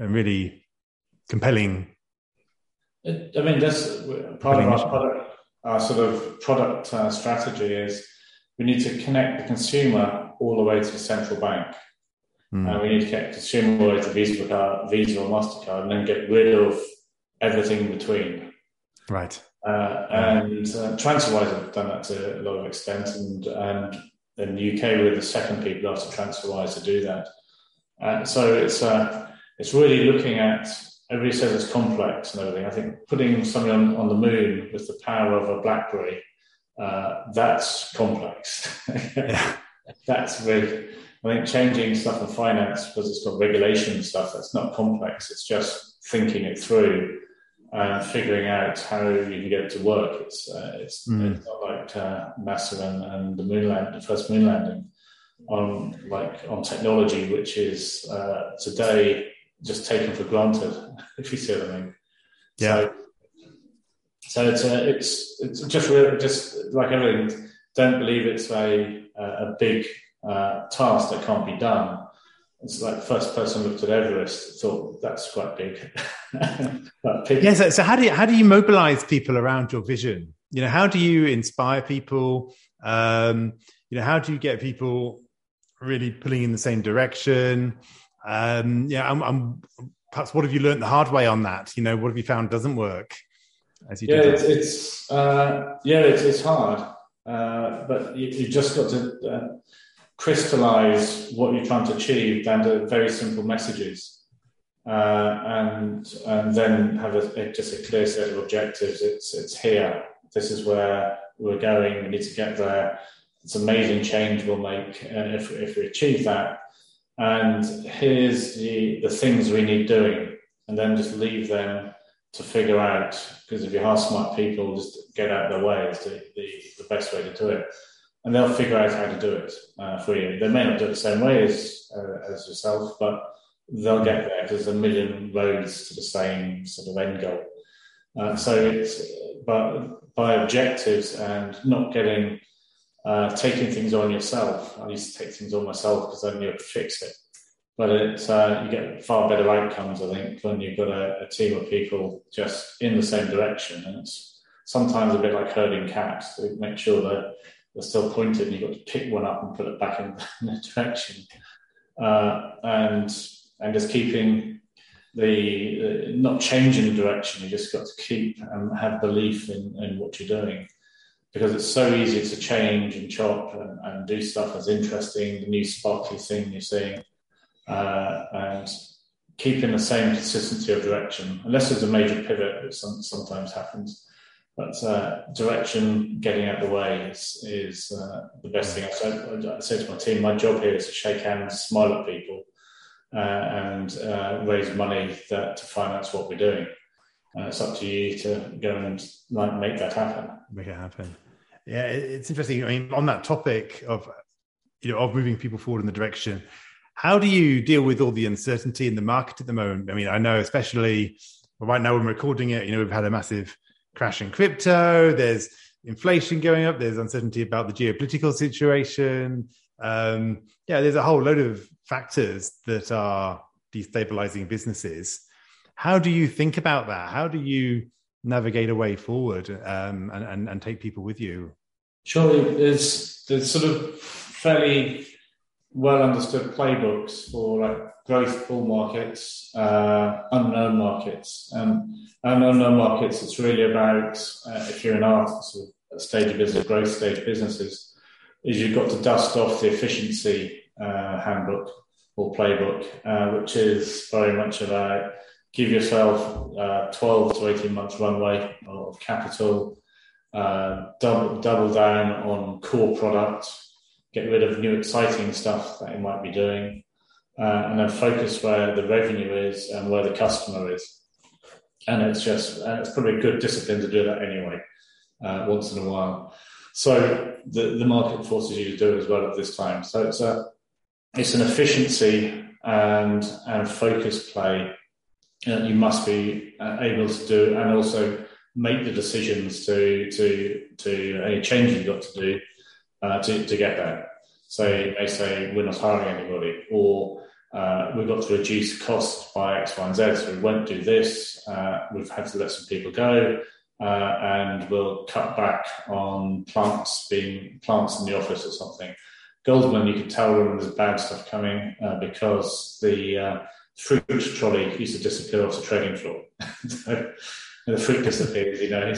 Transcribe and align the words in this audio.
a, 0.00 0.04
a, 0.04 0.08
really 0.08 0.64
compelling. 1.28 1.94
I 3.06 3.10
mean, 3.34 3.58
that's 3.58 3.98
part 4.40 4.62
of 4.62 4.68
our 4.68 4.88
product, 4.88 5.36
our 5.64 5.78
sort 5.78 6.00
of 6.00 6.40
product 6.40 6.94
uh, 6.94 7.10
strategy 7.10 7.74
is 7.74 8.06
we 8.58 8.64
need 8.64 8.80
to 8.80 9.02
connect 9.02 9.40
the 9.40 9.46
consumer 9.46 10.32
all 10.40 10.56
the 10.56 10.62
way 10.62 10.80
to 10.80 10.90
the 10.90 10.98
central 10.98 11.40
bank. 11.40 11.74
Mm. 12.54 12.70
And 12.70 12.82
we 12.82 12.88
need 12.88 13.00
to 13.00 13.06
connect 13.06 13.32
the 13.32 13.38
consumer 13.38 13.72
all 13.72 13.88
the 13.88 13.94
way 13.94 14.02
to 14.02 14.10
Visa, 14.10 14.46
card, 14.46 14.90
Visa 14.90 15.22
or 15.22 15.28
MasterCard 15.28 15.82
and 15.82 15.90
then 15.90 16.04
get 16.04 16.28
rid 16.28 16.54
of 16.54 16.80
everything 17.40 17.80
in 17.80 17.98
between. 17.98 18.52
Right. 19.08 19.42
Uh, 19.66 20.06
and 20.10 20.66
uh, 20.68 20.96
TransferWise 20.96 21.52
have 21.52 21.72
done 21.72 21.88
that 21.88 22.02
to 22.04 22.40
a 22.40 22.42
lot 22.42 22.58
of 22.58 22.66
extent, 22.66 23.08
and 23.08 23.46
and 23.46 23.96
in 24.38 24.56
the 24.56 24.72
UK, 24.72 24.82
we're 24.98 25.14
the 25.14 25.22
second 25.22 25.62
people 25.62 25.90
after 25.90 26.10
TransferWise 26.16 26.74
to 26.74 26.84
do 26.84 27.02
that. 27.02 27.28
Uh, 28.00 28.24
so 28.24 28.54
it's 28.54 28.82
uh, 28.82 29.30
it's 29.58 29.72
really 29.72 30.10
looking 30.10 30.38
at. 30.38 30.68
Everybody 31.10 31.36
says 31.36 31.52
it's 31.52 31.70
complex 31.70 32.34
and 32.34 32.48
everything. 32.48 32.66
I 32.66 32.70
think 32.70 33.06
putting 33.06 33.44
somebody 33.44 33.74
on, 33.74 33.96
on 33.96 34.08
the 34.08 34.14
moon 34.14 34.70
with 34.72 34.86
the 34.86 34.98
power 35.04 35.34
of 35.38 35.48
a 35.48 35.60
BlackBerry, 35.60 36.22
uh, 36.80 37.24
that's 37.34 37.92
complex. 37.94 38.80
that's 40.06 40.42
really. 40.42 40.88
I 41.24 41.34
think 41.34 41.46
changing 41.46 41.94
stuff 41.94 42.20
in 42.20 42.26
finance 42.26 42.88
because 42.88 43.08
it's 43.08 43.24
got 43.24 43.38
regulation 43.38 44.02
stuff. 44.02 44.32
That's 44.34 44.54
not 44.54 44.74
complex. 44.74 45.30
It's 45.30 45.46
just 45.46 46.04
thinking 46.10 46.44
it 46.44 46.58
through 46.58 47.20
and 47.72 48.04
figuring 48.04 48.48
out 48.48 48.78
how 48.80 49.08
you 49.08 49.24
can 49.24 49.48
get 49.48 49.60
it 49.60 49.70
to 49.70 49.78
work. 49.80 50.20
It's 50.22 50.50
uh, 50.50 50.78
it's, 50.80 51.08
mm. 51.08 51.36
it's, 51.36 51.46
not 51.46 51.62
like 51.62 51.96
uh, 51.96 52.30
NASA 52.40 52.80
and, 52.80 53.04
and, 53.04 53.36
the 53.38 53.44
moon 53.44 53.68
land, 53.68 53.94
the 53.94 54.00
first 54.00 54.30
moon 54.30 54.46
landing 54.46 54.88
on 55.48 55.98
like 56.08 56.40
on 56.48 56.62
technology, 56.62 57.32
which 57.32 57.56
is 57.56 58.06
uh, 58.10 58.52
today 58.62 59.30
just 59.62 59.86
taken 59.86 60.14
for 60.14 60.24
granted. 60.24 60.74
If 61.18 61.30
you 61.30 61.38
see 61.38 61.52
what 61.54 61.70
I 61.70 61.76
mean. 61.76 61.94
Yeah. 62.58 62.74
So, 62.74 62.94
so 64.32 64.48
it's 64.48 64.64
a, 64.64 64.74
uh, 64.74 64.84
it's 64.84 65.40
it's 65.40 65.60
just 65.60 65.88
just 66.20 66.74
like 66.74 66.90
everything. 66.90 67.48
Don't 67.74 67.98
believe 67.98 68.26
it's 68.26 68.50
a 68.50 69.04
a 69.16 69.54
big 69.58 69.86
uh, 70.28 70.66
task 70.68 71.10
that 71.10 71.24
can't 71.24 71.46
be 71.46 71.56
done 71.56 72.02
it's 72.62 72.80
like 72.80 72.96
the 72.96 73.02
first 73.02 73.34
person 73.34 73.64
looked 73.64 73.82
at 73.82 73.90
Everest 73.90 74.62
thought 74.62 75.02
that's 75.02 75.32
quite 75.32 75.56
big. 75.56 75.90
big. 77.28 77.42
Yeah. 77.42 77.54
So, 77.54 77.70
so, 77.70 77.82
how 77.82 77.96
do 77.96 78.04
you 78.04 78.10
how 78.10 78.24
do 78.24 78.36
you 78.36 78.44
mobilize 78.44 79.02
people 79.04 79.36
around 79.36 79.72
your 79.72 79.82
vision? 79.82 80.34
You 80.52 80.62
know, 80.62 80.68
how 80.68 80.86
do 80.86 80.98
you 80.98 81.26
inspire 81.26 81.82
people? 81.82 82.54
Um, 82.82 83.54
you 83.90 83.98
know, 83.98 84.04
how 84.04 84.20
do 84.20 84.32
you 84.32 84.38
get 84.38 84.60
people 84.60 85.22
really 85.80 86.12
pulling 86.12 86.44
in 86.44 86.52
the 86.52 86.58
same 86.58 86.82
direction? 86.82 87.78
Um, 88.24 88.86
yeah, 88.88 89.10
I'm, 89.10 89.22
I'm, 89.22 89.62
perhaps 90.12 90.32
what 90.32 90.44
have 90.44 90.54
you 90.54 90.60
learned 90.60 90.82
the 90.82 90.86
hard 90.86 91.10
way 91.10 91.26
on 91.26 91.42
that? 91.42 91.76
You 91.76 91.82
know, 91.82 91.96
what 91.96 92.08
have 92.08 92.16
you 92.16 92.22
found 92.22 92.50
doesn't 92.50 92.76
work? 92.76 93.16
As 93.90 94.02
you 94.02 94.08
yeah, 94.10 94.22
it's, 94.22 94.42
it's 94.42 95.10
uh, 95.10 95.78
yeah, 95.84 96.00
it's, 96.00 96.22
it's 96.22 96.42
hard, 96.42 96.80
uh, 97.26 97.86
but 97.86 98.16
you, 98.16 98.44
have 98.44 98.50
just 98.50 98.76
got 98.76 98.90
to. 98.90 99.28
Uh, 99.28 99.48
crystallize 100.22 101.32
what 101.32 101.52
you're 101.52 101.64
trying 101.64 101.84
to 101.84 101.96
achieve 101.96 102.44
down 102.44 102.62
to 102.62 102.86
very 102.86 103.10
simple 103.10 103.42
messages. 103.42 104.20
Uh, 104.86 105.40
and 105.46 106.14
and 106.26 106.54
then 106.54 106.96
have 106.96 107.14
a, 107.14 107.24
a, 107.40 107.52
just 107.52 107.72
a 107.72 107.88
clear 107.88 108.06
set 108.06 108.30
of 108.30 108.38
objectives. 108.38 109.00
It's 109.00 109.34
it's 109.34 109.56
here. 109.58 110.04
This 110.34 110.50
is 110.50 110.64
where 110.64 111.18
we're 111.38 111.58
going. 111.58 112.02
We 112.02 112.08
need 112.08 112.22
to 112.22 112.34
get 112.34 112.56
there. 112.56 112.98
It's 113.44 113.54
amazing 113.54 114.02
change 114.02 114.44
we'll 114.44 114.56
make 114.56 115.04
uh, 115.04 115.38
if, 115.38 115.50
if 115.52 115.76
we 115.76 115.86
achieve 115.86 116.24
that. 116.24 116.60
And 117.18 117.64
here's 117.84 118.56
the 118.56 119.00
the 119.02 119.10
things 119.10 119.50
we 119.50 119.62
need 119.62 119.86
doing. 119.86 120.36
And 120.68 120.78
then 120.78 120.96
just 120.96 121.16
leave 121.16 121.48
them 121.48 121.91
to 122.32 122.42
figure 122.42 122.78
out 122.78 123.12
because 123.46 123.64
if 123.64 123.72
you 123.72 123.80
are 123.80 123.96
smart 123.96 124.36
people 124.36 124.76
just 124.76 125.14
get 125.14 125.30
out 125.30 125.46
of 125.46 125.50
their 125.50 125.64
way 125.64 125.88
is 125.88 125.98
the, 126.00 126.22
the, 126.34 126.62
the 126.78 126.84
best 126.88 127.12
way 127.12 127.22
to 127.22 127.34
do 127.34 127.48
it 127.50 127.66
and 128.24 128.34
they'll 128.34 128.52
figure 128.52 128.78
out 128.78 128.92
how 128.92 129.06
to 129.06 129.18
do 129.20 129.32
it 129.32 129.52
uh, 129.78 129.98
for 129.98 130.16
you. 130.16 130.38
They 130.38 130.48
may 130.48 130.64
not 130.64 130.78
do 130.78 130.86
it 130.86 130.88
the 130.88 130.96
same 130.96 131.20
way 131.20 131.42
as 131.42 131.90
uh, 131.96 132.32
as 132.32 132.46
yourself, 132.48 132.96
but 132.98 133.22
they'll 133.72 134.04
get 134.04 134.24
there 134.24 134.46
there's 134.48 134.66
a 134.68 134.74
million 134.74 135.32
roads 135.34 135.88
to 135.88 135.94
the 135.94 136.02
same 136.02 136.66
sort 136.66 136.88
of 136.88 137.08
end 137.08 137.20
goal. 137.20 137.44
Uh, 138.18 138.36
so 138.36 138.54
it's 138.70 139.02
but 139.46 140.14
by 140.14 140.34
objectives 140.34 141.14
and 141.14 141.58
not 141.64 141.92
getting 141.92 142.38
uh, 143.04 143.34
taking 143.34 143.72
things 143.72 143.94
on 143.94 144.10
yourself. 144.10 144.78
I 144.80 144.88
used 144.88 145.12
to 145.16 145.24
take 145.24 145.34
things 145.34 145.54
on 145.54 145.64
myself 145.64 146.06
because 146.06 146.24
I 146.24 146.38
knew 146.38 146.48
I 146.48 146.52
could 146.52 146.62
fix 146.62 147.02
it. 147.02 147.12
But 147.78 147.90
it's 147.90 148.28
uh, 148.28 148.62
you 148.64 148.70
get 148.70 149.04
far 149.04 149.28
better 149.28 149.48
outcomes, 149.48 150.02
I 150.02 150.12
think, 150.12 150.42
when 150.42 150.60
you've 150.60 150.76
got 150.76 150.88
a, 150.88 151.24
a 151.24 151.28
team 151.28 151.56
of 151.56 151.70
people 151.70 152.22
just 152.32 152.80
in 152.82 152.96
the 152.96 153.02
same 153.02 153.28
direction. 153.28 153.82
And 153.84 154.00
it's 154.00 154.40
sometimes 154.66 155.14
a 155.14 155.18
bit 155.18 155.34
like 155.34 155.52
herding 155.52 155.88
cats 155.88 156.36
to 156.36 156.54
make 156.58 156.76
sure 156.78 157.02
that 157.02 157.34
they're 157.74 157.82
still 157.82 158.12
pointed 158.12 158.48
and 158.48 158.52
you've 158.56 158.70
got 158.70 158.76
to 158.76 158.92
pick 158.92 159.12
one 159.12 159.24
up 159.24 159.42
and 159.42 159.56
put 159.56 159.66
it 159.66 159.80
back 159.80 160.00
in, 160.00 160.16
the 160.46 160.70
direction. 160.74 161.24
Uh, 162.00 162.52
and 162.62 163.10
and 163.60 163.72
just 163.72 163.90
keeping 163.90 164.60
the, 165.14 165.78
the, 165.78 166.12
not 166.16 166.40
changing 166.40 166.94
the 166.94 167.02
direction, 167.02 167.44
you 167.44 167.50
just 167.50 167.72
got 167.72 167.86
to 167.86 168.02
keep 168.02 168.38
and 168.40 168.76
have 168.78 169.00
belief 169.00 169.48
in, 169.48 169.74
in 169.82 169.98
what 169.98 170.18
you're 170.18 170.40
doing. 170.40 170.66
Because 171.32 171.54
it's 171.54 171.66
so 171.66 171.94
easy 171.94 172.28
to 172.28 172.40
change 172.40 172.96
and 172.96 173.10
chop 173.10 173.54
and, 173.54 173.78
and 173.84 174.06
do 174.06 174.20
stuff 174.20 174.52
that's 174.52 174.68
interesting, 174.68 175.40
the 175.40 175.46
new 175.46 175.64
sparkly 175.64 176.18
thing 176.18 176.52
you're 176.52 176.60
seeing. 176.60 177.02
Uh, 177.68 178.24
and 178.32 178.68
keeping 179.38 179.72
the 179.72 179.78
same 179.78 180.14
consistency 180.14 180.72
of 180.72 180.82
direction, 180.82 181.40
unless 181.44 181.68
there's 181.68 181.82
a 181.82 181.86
major 181.86 182.22
pivot, 182.22 182.64
which 182.64 182.74
some, 182.74 183.02
sometimes 183.02 183.52
happens. 183.52 184.06
But 184.56 184.82
uh, 184.84 185.22
direction, 185.32 186.18
getting 186.20 186.46
out 186.46 186.62
of 186.62 186.68
the 186.68 186.74
way 186.74 187.10
is, 187.10 187.42
is 187.46 187.90
uh, 187.90 188.28
the 188.42 188.50
best 188.50 188.76
thing. 188.76 188.88
So 188.92 189.50
I, 189.50 189.56
I 189.56 189.60
say 189.60 189.82
to 189.82 189.90
my 189.90 189.96
team, 189.96 190.22
my 190.22 190.36
job 190.36 190.62
here 190.62 190.74
is 190.74 190.86
to 190.86 190.92
shake 190.92 191.22
hands, 191.22 191.60
smile 191.60 191.94
at 191.94 192.06
people, 192.06 192.42
uh, 193.14 193.18
and 193.18 193.98
uh, 193.98 194.42
raise 194.44 194.74
money 194.74 195.16
that, 195.30 195.56
to 195.56 195.64
finance 195.64 196.12
what 196.12 196.28
we're 196.28 196.36
doing. 196.36 196.66
And 197.34 197.46
it's 197.46 197.62
up 197.62 197.78
to 197.78 197.86
you 197.86 198.18
to 198.18 198.58
go 198.60 198.76
and 198.76 199.02
like 199.30 199.54
make 199.54 199.78
that 199.78 199.94
happen. 199.94 200.30
Make 200.52 200.66
it 200.66 200.76
happen. 200.76 201.16
Yeah, 201.66 201.86
it's 201.86 202.28
interesting. 202.28 202.62
I 202.64 202.68
mean, 202.68 202.92
on 202.92 203.06
that 203.06 203.24
topic 203.24 203.82
of 203.88 204.10
you 204.82 204.92
know 204.92 204.98
of 204.98 205.14
moving 205.14 205.36
people 205.36 205.58
forward 205.58 205.80
in 205.80 205.86
the 205.86 205.92
direction, 205.92 206.42
how 206.94 207.18
do 207.18 207.26
you 207.26 207.62
deal 207.62 207.82
with 207.82 208.00
all 208.00 208.12
the 208.12 208.26
uncertainty 208.26 208.86
in 208.86 208.94
the 208.94 209.02
market 209.02 209.40
at 209.40 209.46
the 209.46 209.52
moment? 209.52 209.90
I 209.90 209.94
mean, 209.94 210.08
I 210.08 210.18
know 210.18 210.38
especially 210.38 211.18
right 211.60 211.80
now 211.80 211.94
when 211.94 212.04
we're 212.04 212.12
recording 212.12 212.50
it, 212.50 212.66
you 212.66 212.72
know, 212.72 212.78
we've 212.78 212.90
had 212.90 213.04
a 213.04 213.10
massive 213.10 213.56
crash 213.94 214.20
in 214.20 214.30
crypto. 214.30 215.12
There's 215.12 215.48
inflation 215.84 216.40
going 216.40 216.64
up. 216.64 216.78
There's 216.78 216.98
uncertainty 216.98 217.42
about 217.42 217.66
the 217.66 217.72
geopolitical 217.72 218.32
situation. 218.32 219.48
Um, 219.80 220.42
yeah, 220.68 220.80
there's 220.80 220.94
a 220.94 221.02
whole 221.02 221.22
load 221.22 221.38
of 221.38 221.66
factors 221.84 222.52
that 222.66 222.92
are 222.92 223.42
destabilizing 223.74 224.48
businesses. 224.48 225.20
How 225.74 225.98
do 225.98 226.10
you 226.10 226.28
think 226.28 226.56
about 226.56 226.86
that? 226.88 227.08
How 227.10 227.28
do 227.28 227.40
you 227.40 227.88
navigate 228.22 228.70
a 228.70 228.74
way 228.74 228.94
forward 228.96 229.50
um, 229.50 230.10
and, 230.12 230.24
and, 230.24 230.48
and 230.48 230.62
take 230.62 230.80
people 230.80 231.02
with 231.02 231.20
you? 231.20 231.52
Surely 232.04 232.54
there's 232.54 233.24
there's 233.28 233.50
sort 233.50 233.64
of 233.64 233.98
fairly 233.98 235.06
well 235.74 236.02
understood 236.02 236.52
playbooks 236.52 237.30
for 237.30 237.60
like 237.60 237.78
growth 238.06 238.48
bull 238.48 238.66
markets, 238.66 239.54
uh, 239.54 240.22
unknown 240.32 240.76
markets, 240.76 241.52
um, 241.54 242.06
and 242.24 242.44
unknown 242.44 242.76
markets. 242.76 243.22
It's 243.22 243.38
really 243.38 243.70
about 243.70 244.16
uh, 244.46 244.66
if 244.68 244.84
you're 244.84 244.96
in 244.96 245.02
our 245.02 245.26
sort 245.42 245.68
of 245.92 246.02
stage 246.02 246.30
of 246.30 246.38
business, 246.38 246.66
growth 246.66 246.88
stage 246.88 247.24
businesses, 247.24 247.94
is 248.44 248.60
you've 248.60 248.74
got 248.74 248.90
to 248.90 249.02
dust 249.02 249.36
off 249.36 249.60
the 249.60 249.68
efficiency 249.68 250.62
uh, 250.80 251.20
handbook 251.20 251.70
or 252.16 252.34
playbook, 252.34 252.86
uh, 253.04 253.38
which 253.38 253.56
is 253.56 254.08
very 254.10 254.36
much 254.36 254.60
about 254.62 255.12
give 255.52 255.70
yourself 255.70 256.56
uh, 256.58 256.90
12 256.92 257.38
to 257.38 257.48
18 257.48 257.74
months 257.74 258.00
runway 258.00 258.56
of 258.66 258.98
capital, 259.00 259.78
uh, 260.32 260.86
double, 261.00 261.40
double 261.40 261.72
down 261.72 262.22
on 262.22 262.60
core 262.60 262.96
product, 262.96 263.46
get 264.12 264.30
rid 264.30 264.42
of 264.42 264.58
new 264.58 264.74
exciting 264.74 265.32
stuff 265.32 265.78
that 265.80 265.94
you 265.94 265.98
might 265.98 266.22
be 266.22 266.30
doing, 266.30 266.82
uh, 267.38 267.66
and 267.66 267.78
then 267.78 267.88
focus 267.88 268.42
where 268.42 268.74
the 268.74 268.86
revenue 268.86 269.32
is 269.32 269.70
and 269.70 269.90
where 269.90 270.02
the 270.02 270.14
customer 270.14 270.72
is. 270.72 271.00
And 271.88 272.02
it's 272.02 272.22
just, 272.22 272.60
it's 272.64 272.92
probably 272.92 273.16
a 273.16 273.22
good 273.22 273.40
discipline 273.40 273.80
to 273.80 273.88
do 273.90 274.04
that 274.04 274.22
anyway, 274.22 274.60
uh, 275.24 275.46
once 275.48 275.72
in 275.72 275.82
a 275.82 275.88
while. 275.88 276.34
So 276.74 277.36
the, 277.46 277.76
the 277.78 277.86
market 277.86 278.24
forces 278.24 278.58
you 278.58 278.70
to 278.72 278.76
do 278.76 278.96
it 278.96 279.00
as 279.00 279.08
well 279.08 279.28
at 279.28 279.36
this 279.36 279.56
time. 279.56 279.82
So 279.82 280.06
it's 280.06 280.20
a, 280.20 280.46
it's 281.16 281.34
an 281.34 281.40
efficiency 281.40 282.44
and, 282.64 283.28
and 283.46 283.68
focus 283.68 284.30
play 284.30 284.72
that 285.46 285.64
you 285.64 285.74
must 285.74 286.06
be 286.06 286.54
uh, 286.60 286.78
able 286.80 287.08
to 287.08 287.26
do 287.26 287.56
and 287.56 287.72
also 287.72 288.24
make 288.54 288.84
the 288.84 288.92
decisions 288.92 289.64
to 289.66 290.10
to 290.10 290.62
to 290.76 291.22
any 291.24 291.40
change 291.40 291.72
you've 291.72 291.86
got 291.86 292.02
to 292.02 292.20
do 292.20 292.40
uh, 293.02 293.22
to, 293.22 293.44
to 293.46 293.56
get 293.56 293.76
there. 293.76 294.08
So 294.48 294.64
they 294.98 295.06
say 295.06 295.52
we're 295.54 295.64
not 295.64 295.78
hiring 295.78 296.16
anybody, 296.16 296.64
or 296.70 297.22
uh, 297.52 297.92
we've 297.96 298.08
got 298.08 298.22
to 298.22 298.36
reduce 298.36 298.80
cost 298.82 299.34
by 299.34 299.60
X, 299.60 299.76
Y, 299.76 299.86
and 299.86 299.96
Z. 299.96 300.16
So 300.16 300.34
we 300.34 300.40
won't 300.40 300.66
do 300.66 300.82
this. 300.82 301.46
Uh, 301.48 301.86
we've 301.94 302.10
had 302.10 302.26
to 302.26 302.38
let 302.38 302.50
some 302.50 302.66
people 302.66 302.92
go, 302.92 303.40
uh, 303.80 303.84
and 303.84 304.70
we'll 304.70 305.04
cut 305.06 305.36
back 305.36 305.66
on 305.88 306.44
plants 306.44 307.08
being 307.08 307.60
plants 307.62 307.98
in 308.00 308.06
the 308.06 308.18
office 308.18 308.46
or 308.46 308.52
something. 308.52 308.94
Goldman, 309.44 309.88
you 309.88 309.94
can 309.94 310.08
tell 310.08 310.34
when 310.34 310.58
there's 310.58 310.72
bad 310.74 311.00
stuff 311.00 311.28
coming 311.28 311.74
because 312.00 312.78
the 312.80 313.42
fruit 313.76 314.06
trolley 314.36 314.78
used 314.78 314.96
to 314.96 315.02
disappear 315.02 315.46
off 315.46 315.56
the 315.56 315.62
trading 315.62 315.96
floor. 315.96 316.22
the 317.66 317.78
fruit 317.78 318.04
disappears, 318.04 318.60
you 318.60 318.70
know. 318.70 318.92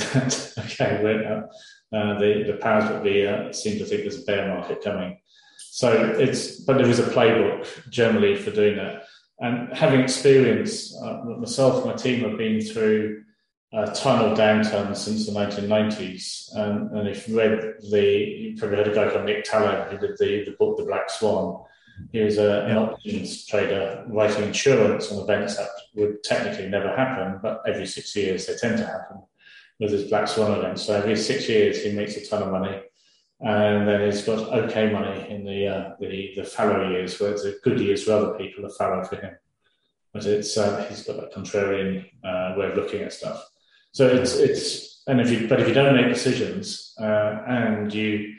okay, 0.64 1.00
we're, 1.02 1.48
uh, 1.94 1.98
uh, 1.98 2.18
the 2.18 2.44
the 2.44 2.58
powers 2.60 2.84
that 2.84 3.02
be 3.02 3.26
uh, 3.26 3.52
seem 3.52 3.78
to 3.78 3.84
think 3.84 4.02
there's 4.02 4.22
a 4.22 4.24
bear 4.24 4.48
market 4.48 4.82
coming. 4.82 5.18
So 5.70 6.14
it's, 6.18 6.60
but 6.60 6.78
there 6.78 6.88
is 6.88 7.00
a 7.00 7.04
playbook 7.04 7.66
generally 7.90 8.36
for 8.36 8.50
doing 8.50 8.76
that. 8.76 9.04
And 9.40 9.72
having 9.72 10.00
experience, 10.00 10.96
uh, 11.02 11.24
myself, 11.24 11.78
and 11.78 11.86
my 11.86 11.94
team 11.94 12.28
have 12.28 12.38
been 12.38 12.60
through 12.60 13.24
a 13.72 13.86
ton 13.90 14.24
of 14.24 14.38
downturns 14.38 14.98
since 14.98 15.26
the 15.26 15.32
1990s. 15.32 16.54
And, 16.54 16.92
and 16.96 17.08
if 17.08 17.26
you 17.26 17.36
read 17.36 17.60
the, 17.90 18.00
you 18.00 18.56
probably 18.56 18.76
heard 18.76 18.88
a 18.88 18.94
guy 18.94 19.10
called 19.10 19.24
Nick 19.24 19.42
Taleb 19.42 19.90
who 19.90 19.98
did 19.98 20.16
the, 20.18 20.44
the 20.44 20.56
book 20.56 20.76
The 20.76 20.84
Black 20.84 21.10
Swan 21.10 21.64
he 22.12 22.20
was 22.20 22.38
a, 22.38 22.64
an 22.64 22.76
options 22.76 23.46
trader 23.46 24.04
writing 24.08 24.44
insurance 24.44 25.10
on 25.12 25.22
events 25.22 25.56
that 25.56 25.68
would 25.94 26.22
technically 26.22 26.68
never 26.68 26.94
happen, 26.94 27.38
but 27.42 27.62
every 27.66 27.86
six 27.86 28.14
years 28.16 28.46
they 28.46 28.56
tend 28.56 28.78
to 28.78 28.86
happen 28.86 29.22
with 29.80 29.90
his 29.90 30.04
black 30.04 30.28
swan 30.28 30.52
events. 30.52 30.82
So 30.82 30.94
every 30.94 31.16
six 31.16 31.48
years 31.48 31.82
he 31.82 31.92
makes 31.92 32.16
a 32.16 32.26
ton 32.26 32.42
of 32.42 32.52
money, 32.52 32.80
and 33.40 33.88
then 33.88 34.00
he's 34.06 34.22
got 34.22 34.38
okay 34.64 34.90
money 34.92 35.28
in 35.28 35.44
the 35.44 35.66
uh, 35.66 35.90
the, 36.00 36.32
the 36.36 36.44
fallow 36.44 36.88
years, 36.90 37.18
where 37.20 37.32
it's 37.32 37.44
a 37.44 37.54
good 37.62 37.80
years 37.80 38.04
for 38.04 38.12
other 38.12 38.34
people, 38.38 38.64
a 38.64 38.70
fallow 38.70 39.04
for 39.04 39.16
him. 39.16 39.34
But 40.12 40.26
it's 40.26 40.56
uh, 40.56 40.86
he's 40.88 41.02
got 41.02 41.16
that 41.16 41.34
contrarian 41.34 42.06
uh, 42.24 42.54
way 42.56 42.66
of 42.70 42.76
looking 42.76 43.02
at 43.02 43.12
stuff. 43.12 43.44
So 43.92 44.06
it's 44.06 44.34
it's 44.36 45.02
and 45.06 45.20
if 45.20 45.30
you 45.30 45.48
but 45.48 45.60
if 45.60 45.68
you 45.68 45.74
don't 45.74 45.96
make 45.96 46.12
decisions 46.12 46.94
uh, 47.00 47.42
and 47.46 47.92
you 47.92 48.34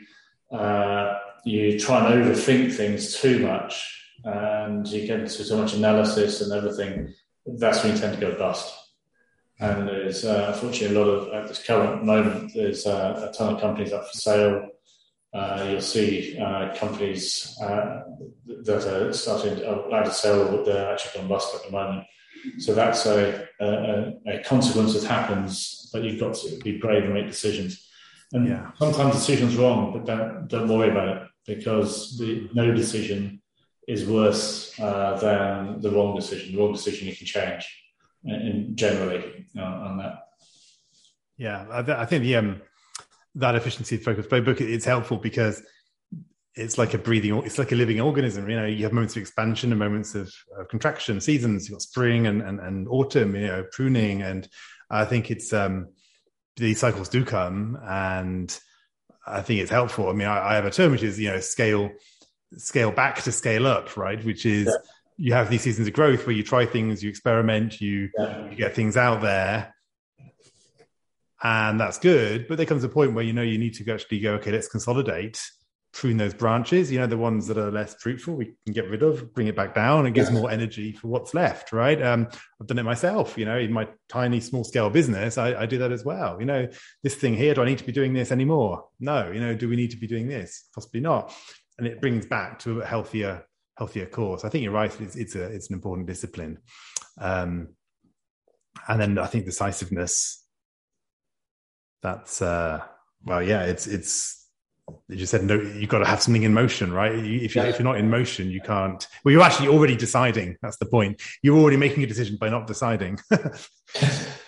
uh, 0.52 1.18
you 1.44 1.78
try 1.78 2.04
and 2.04 2.24
overthink 2.24 2.72
things 2.72 3.14
too 3.20 3.38
much 3.40 3.92
and 4.24 4.86
you 4.88 5.06
get 5.06 5.20
into 5.20 5.44
so 5.44 5.56
much 5.56 5.74
analysis 5.74 6.40
and 6.40 6.52
everything, 6.52 7.14
that's 7.58 7.82
when 7.82 7.92
you 7.92 7.98
tend 7.98 8.14
to 8.14 8.20
go 8.20 8.36
bust. 8.36 8.85
And 9.58 9.88
there's 9.88 10.24
uh, 10.24 10.52
unfortunately 10.52 10.96
a 10.96 11.00
lot 11.00 11.08
of, 11.08 11.32
at 11.32 11.48
this 11.48 11.64
current 11.64 12.04
moment, 12.04 12.52
there's 12.54 12.86
uh, 12.86 13.30
a 13.30 13.36
ton 13.36 13.54
of 13.54 13.60
companies 13.60 13.92
up 13.92 14.06
for 14.06 14.18
sale. 14.18 14.68
Uh, 15.32 15.66
you'll 15.70 15.80
see 15.80 16.38
uh, 16.38 16.74
companies 16.76 17.56
uh, 17.62 18.02
that 18.64 18.86
are 18.86 19.12
starting 19.12 19.56
to, 19.56 19.94
out 19.94 20.04
to 20.04 20.12
sell, 20.12 20.50
but 20.50 20.64
they're 20.64 20.92
actually 20.92 21.18
going 21.18 21.28
bust 21.28 21.54
at 21.54 21.62
the 21.64 21.70
moment. 21.70 22.06
So 22.58 22.74
that's 22.74 23.06
a, 23.06 23.48
a, 23.60 24.12
a 24.26 24.42
consequence 24.44 24.94
that 24.94 25.04
happens, 25.04 25.90
but 25.92 26.02
you've 26.02 26.20
got 26.20 26.34
to 26.34 26.58
be 26.58 26.78
brave 26.78 27.04
and 27.04 27.14
make 27.14 27.26
decisions. 27.26 27.86
And 28.32 28.48
yeah. 28.48 28.70
sometimes 28.78 29.14
decisions 29.14 29.56
wrong, 29.56 29.92
but 29.92 30.04
don't 30.04 30.48
don't 30.48 30.68
worry 30.68 30.90
about 30.90 31.16
it 31.16 31.22
because 31.46 32.18
the 32.18 32.48
no 32.54 32.72
decision 32.74 33.40
is 33.86 34.04
worse 34.04 34.78
uh, 34.80 35.16
than 35.16 35.80
the 35.80 35.90
wrong 35.90 36.16
decision. 36.16 36.54
The 36.54 36.60
wrong 36.60 36.72
decision 36.72 37.08
you 37.08 37.16
can 37.16 37.26
change, 37.26 37.64
in, 38.26 38.72
generally 38.74 39.46
uh, 39.56 39.62
on 39.62 39.98
that. 39.98 40.28
Yeah, 41.36 41.66
I, 41.70 41.82
th- 41.82 41.98
I 41.98 42.06
think 42.06 42.22
the 42.22 42.36
um, 42.36 42.62
that 43.34 43.54
efficiency 43.54 43.96
focused 43.98 44.30
playbook 44.30 44.60
it's 44.60 44.84
helpful 44.84 45.18
because 45.18 45.62
it's 46.54 46.78
like 46.78 46.94
a 46.94 46.98
breathing, 46.98 47.36
it's 47.44 47.58
like 47.58 47.72
a 47.72 47.74
living 47.74 48.00
organism. 48.00 48.48
You 48.48 48.56
know, 48.56 48.64
you 48.64 48.84
have 48.84 48.92
moments 48.92 49.14
of 49.14 49.20
expansion 49.20 49.72
and 49.72 49.78
moments 49.78 50.14
of, 50.14 50.32
of 50.58 50.68
contraction, 50.68 51.20
seasons. 51.20 51.68
You've 51.68 51.74
got 51.74 51.82
spring 51.82 52.26
and, 52.26 52.40
and, 52.40 52.60
and 52.60 52.88
autumn. 52.88 53.36
You 53.36 53.46
know, 53.46 53.66
pruning, 53.72 54.22
and 54.22 54.48
I 54.90 55.04
think 55.04 55.30
it's 55.30 55.52
um, 55.52 55.88
these 56.56 56.80
cycles 56.80 57.08
do 57.08 57.24
come 57.24 57.78
and 57.86 58.58
I 59.26 59.42
think 59.42 59.60
it's 59.60 59.70
helpful. 59.70 60.08
I 60.08 60.12
mean, 60.12 60.28
I, 60.28 60.50
I, 60.50 60.54
have 60.54 60.64
a 60.64 60.70
term 60.70 60.92
which 60.92 61.02
is 61.02 61.18
you 61.18 61.30
know 61.30 61.40
scale 61.40 61.90
scale 62.56 62.92
back 62.92 63.22
to 63.22 63.32
scale 63.32 63.66
up, 63.66 63.96
right? 63.96 64.24
Which 64.24 64.46
is 64.46 64.66
yeah. 64.66 64.72
You 65.16 65.32
have 65.32 65.50
these 65.50 65.62
seasons 65.62 65.88
of 65.88 65.94
growth 65.94 66.26
where 66.26 66.36
you 66.36 66.42
try 66.42 66.66
things, 66.66 67.02
you 67.02 67.08
experiment, 67.08 67.80
you, 67.80 68.10
yeah. 68.18 68.50
you 68.50 68.56
get 68.56 68.74
things 68.74 68.96
out 68.96 69.22
there, 69.22 69.74
and 71.42 71.80
that's 71.80 71.98
good. 71.98 72.48
But 72.48 72.56
there 72.56 72.66
comes 72.66 72.84
a 72.84 72.88
point 72.88 73.14
where 73.14 73.24
you 73.24 73.32
know 73.32 73.42
you 73.42 73.58
need 73.58 73.74
to 73.74 73.92
actually 73.92 74.20
go, 74.20 74.34
okay, 74.34 74.52
let's 74.52 74.68
consolidate 74.68 75.40
prune 75.96 76.18
those 76.18 76.34
branches, 76.34 76.92
you 76.92 76.98
know, 76.98 77.06
the 77.06 77.16
ones 77.16 77.46
that 77.46 77.56
are 77.56 77.70
less 77.70 77.94
fruitful, 77.94 78.34
we 78.34 78.52
can 78.64 78.74
get 78.74 78.88
rid 78.90 79.02
of, 79.02 79.32
bring 79.32 79.46
it 79.46 79.56
back 79.56 79.74
down, 79.74 80.04
and 80.04 80.14
gives 80.14 80.28
yeah. 80.28 80.38
more 80.38 80.50
energy 80.50 80.92
for 80.92 81.08
what's 81.08 81.32
left, 81.32 81.72
right? 81.72 82.00
Um, 82.02 82.28
I've 82.60 82.66
done 82.66 82.78
it 82.78 82.82
myself, 82.82 83.38
you 83.38 83.46
know, 83.46 83.56
in 83.56 83.72
my 83.72 83.88
tiny, 84.08 84.40
small 84.40 84.62
scale 84.62 84.90
business, 84.90 85.38
I, 85.38 85.62
I, 85.62 85.66
do 85.66 85.78
that 85.78 85.92
as 85.92 86.04
well. 86.04 86.38
You 86.38 86.44
know, 86.44 86.68
this 87.02 87.14
thing 87.14 87.34
here, 87.34 87.54
do 87.54 87.62
I 87.62 87.64
need 87.64 87.78
to 87.78 87.84
be 87.84 87.92
doing 87.92 88.12
this 88.12 88.30
anymore? 88.30 88.84
No, 89.00 89.30
you 89.30 89.40
know, 89.40 89.54
do 89.54 89.68
we 89.68 89.76
need 89.76 89.90
to 89.92 89.96
be 89.96 90.06
doing 90.06 90.28
this? 90.28 90.68
Possibly 90.74 91.00
not. 91.00 91.34
And 91.78 91.86
it 91.86 92.00
brings 92.00 92.26
back 92.26 92.58
to 92.60 92.82
a 92.82 92.86
healthier, 92.86 93.46
healthier 93.76 94.06
course. 94.06 94.44
I 94.44 94.48
think 94.48 94.64
you're 94.64 94.72
right. 94.72 95.00
It's, 95.00 95.16
it's 95.16 95.34
a, 95.34 95.44
it's 95.44 95.68
an 95.68 95.74
important 95.74 96.06
discipline. 96.06 96.58
Um, 97.18 97.68
and 98.88 99.00
then 99.00 99.18
I 99.18 99.26
think 99.26 99.44
decisiveness. 99.44 100.44
That's 102.02 102.42
uh, 102.42 102.82
well, 103.24 103.42
yeah. 103.42 103.64
It's 103.64 103.86
it's 103.86 104.46
you 105.08 105.16
just 105.16 105.30
said 105.30 105.44
no. 105.44 105.56
You've 105.56 105.88
got 105.88 106.00
to 106.00 106.06
have 106.06 106.22
something 106.22 106.42
in 106.42 106.54
motion, 106.54 106.92
right? 106.92 107.12
If, 107.12 107.56
you, 107.56 107.62
if 107.62 107.78
you're 107.78 107.84
not 107.84 107.98
in 107.98 108.08
motion, 108.08 108.50
you 108.50 108.60
can't. 108.60 109.06
Well, 109.24 109.32
you're 109.32 109.42
actually 109.42 109.68
already 109.68 109.96
deciding. 109.96 110.56
That's 110.62 110.76
the 110.76 110.86
point. 110.86 111.20
You're 111.42 111.58
already 111.58 111.76
making 111.76 112.04
a 112.04 112.06
decision 112.06 112.36
by 112.36 112.48
not 112.48 112.66
deciding. 112.66 113.18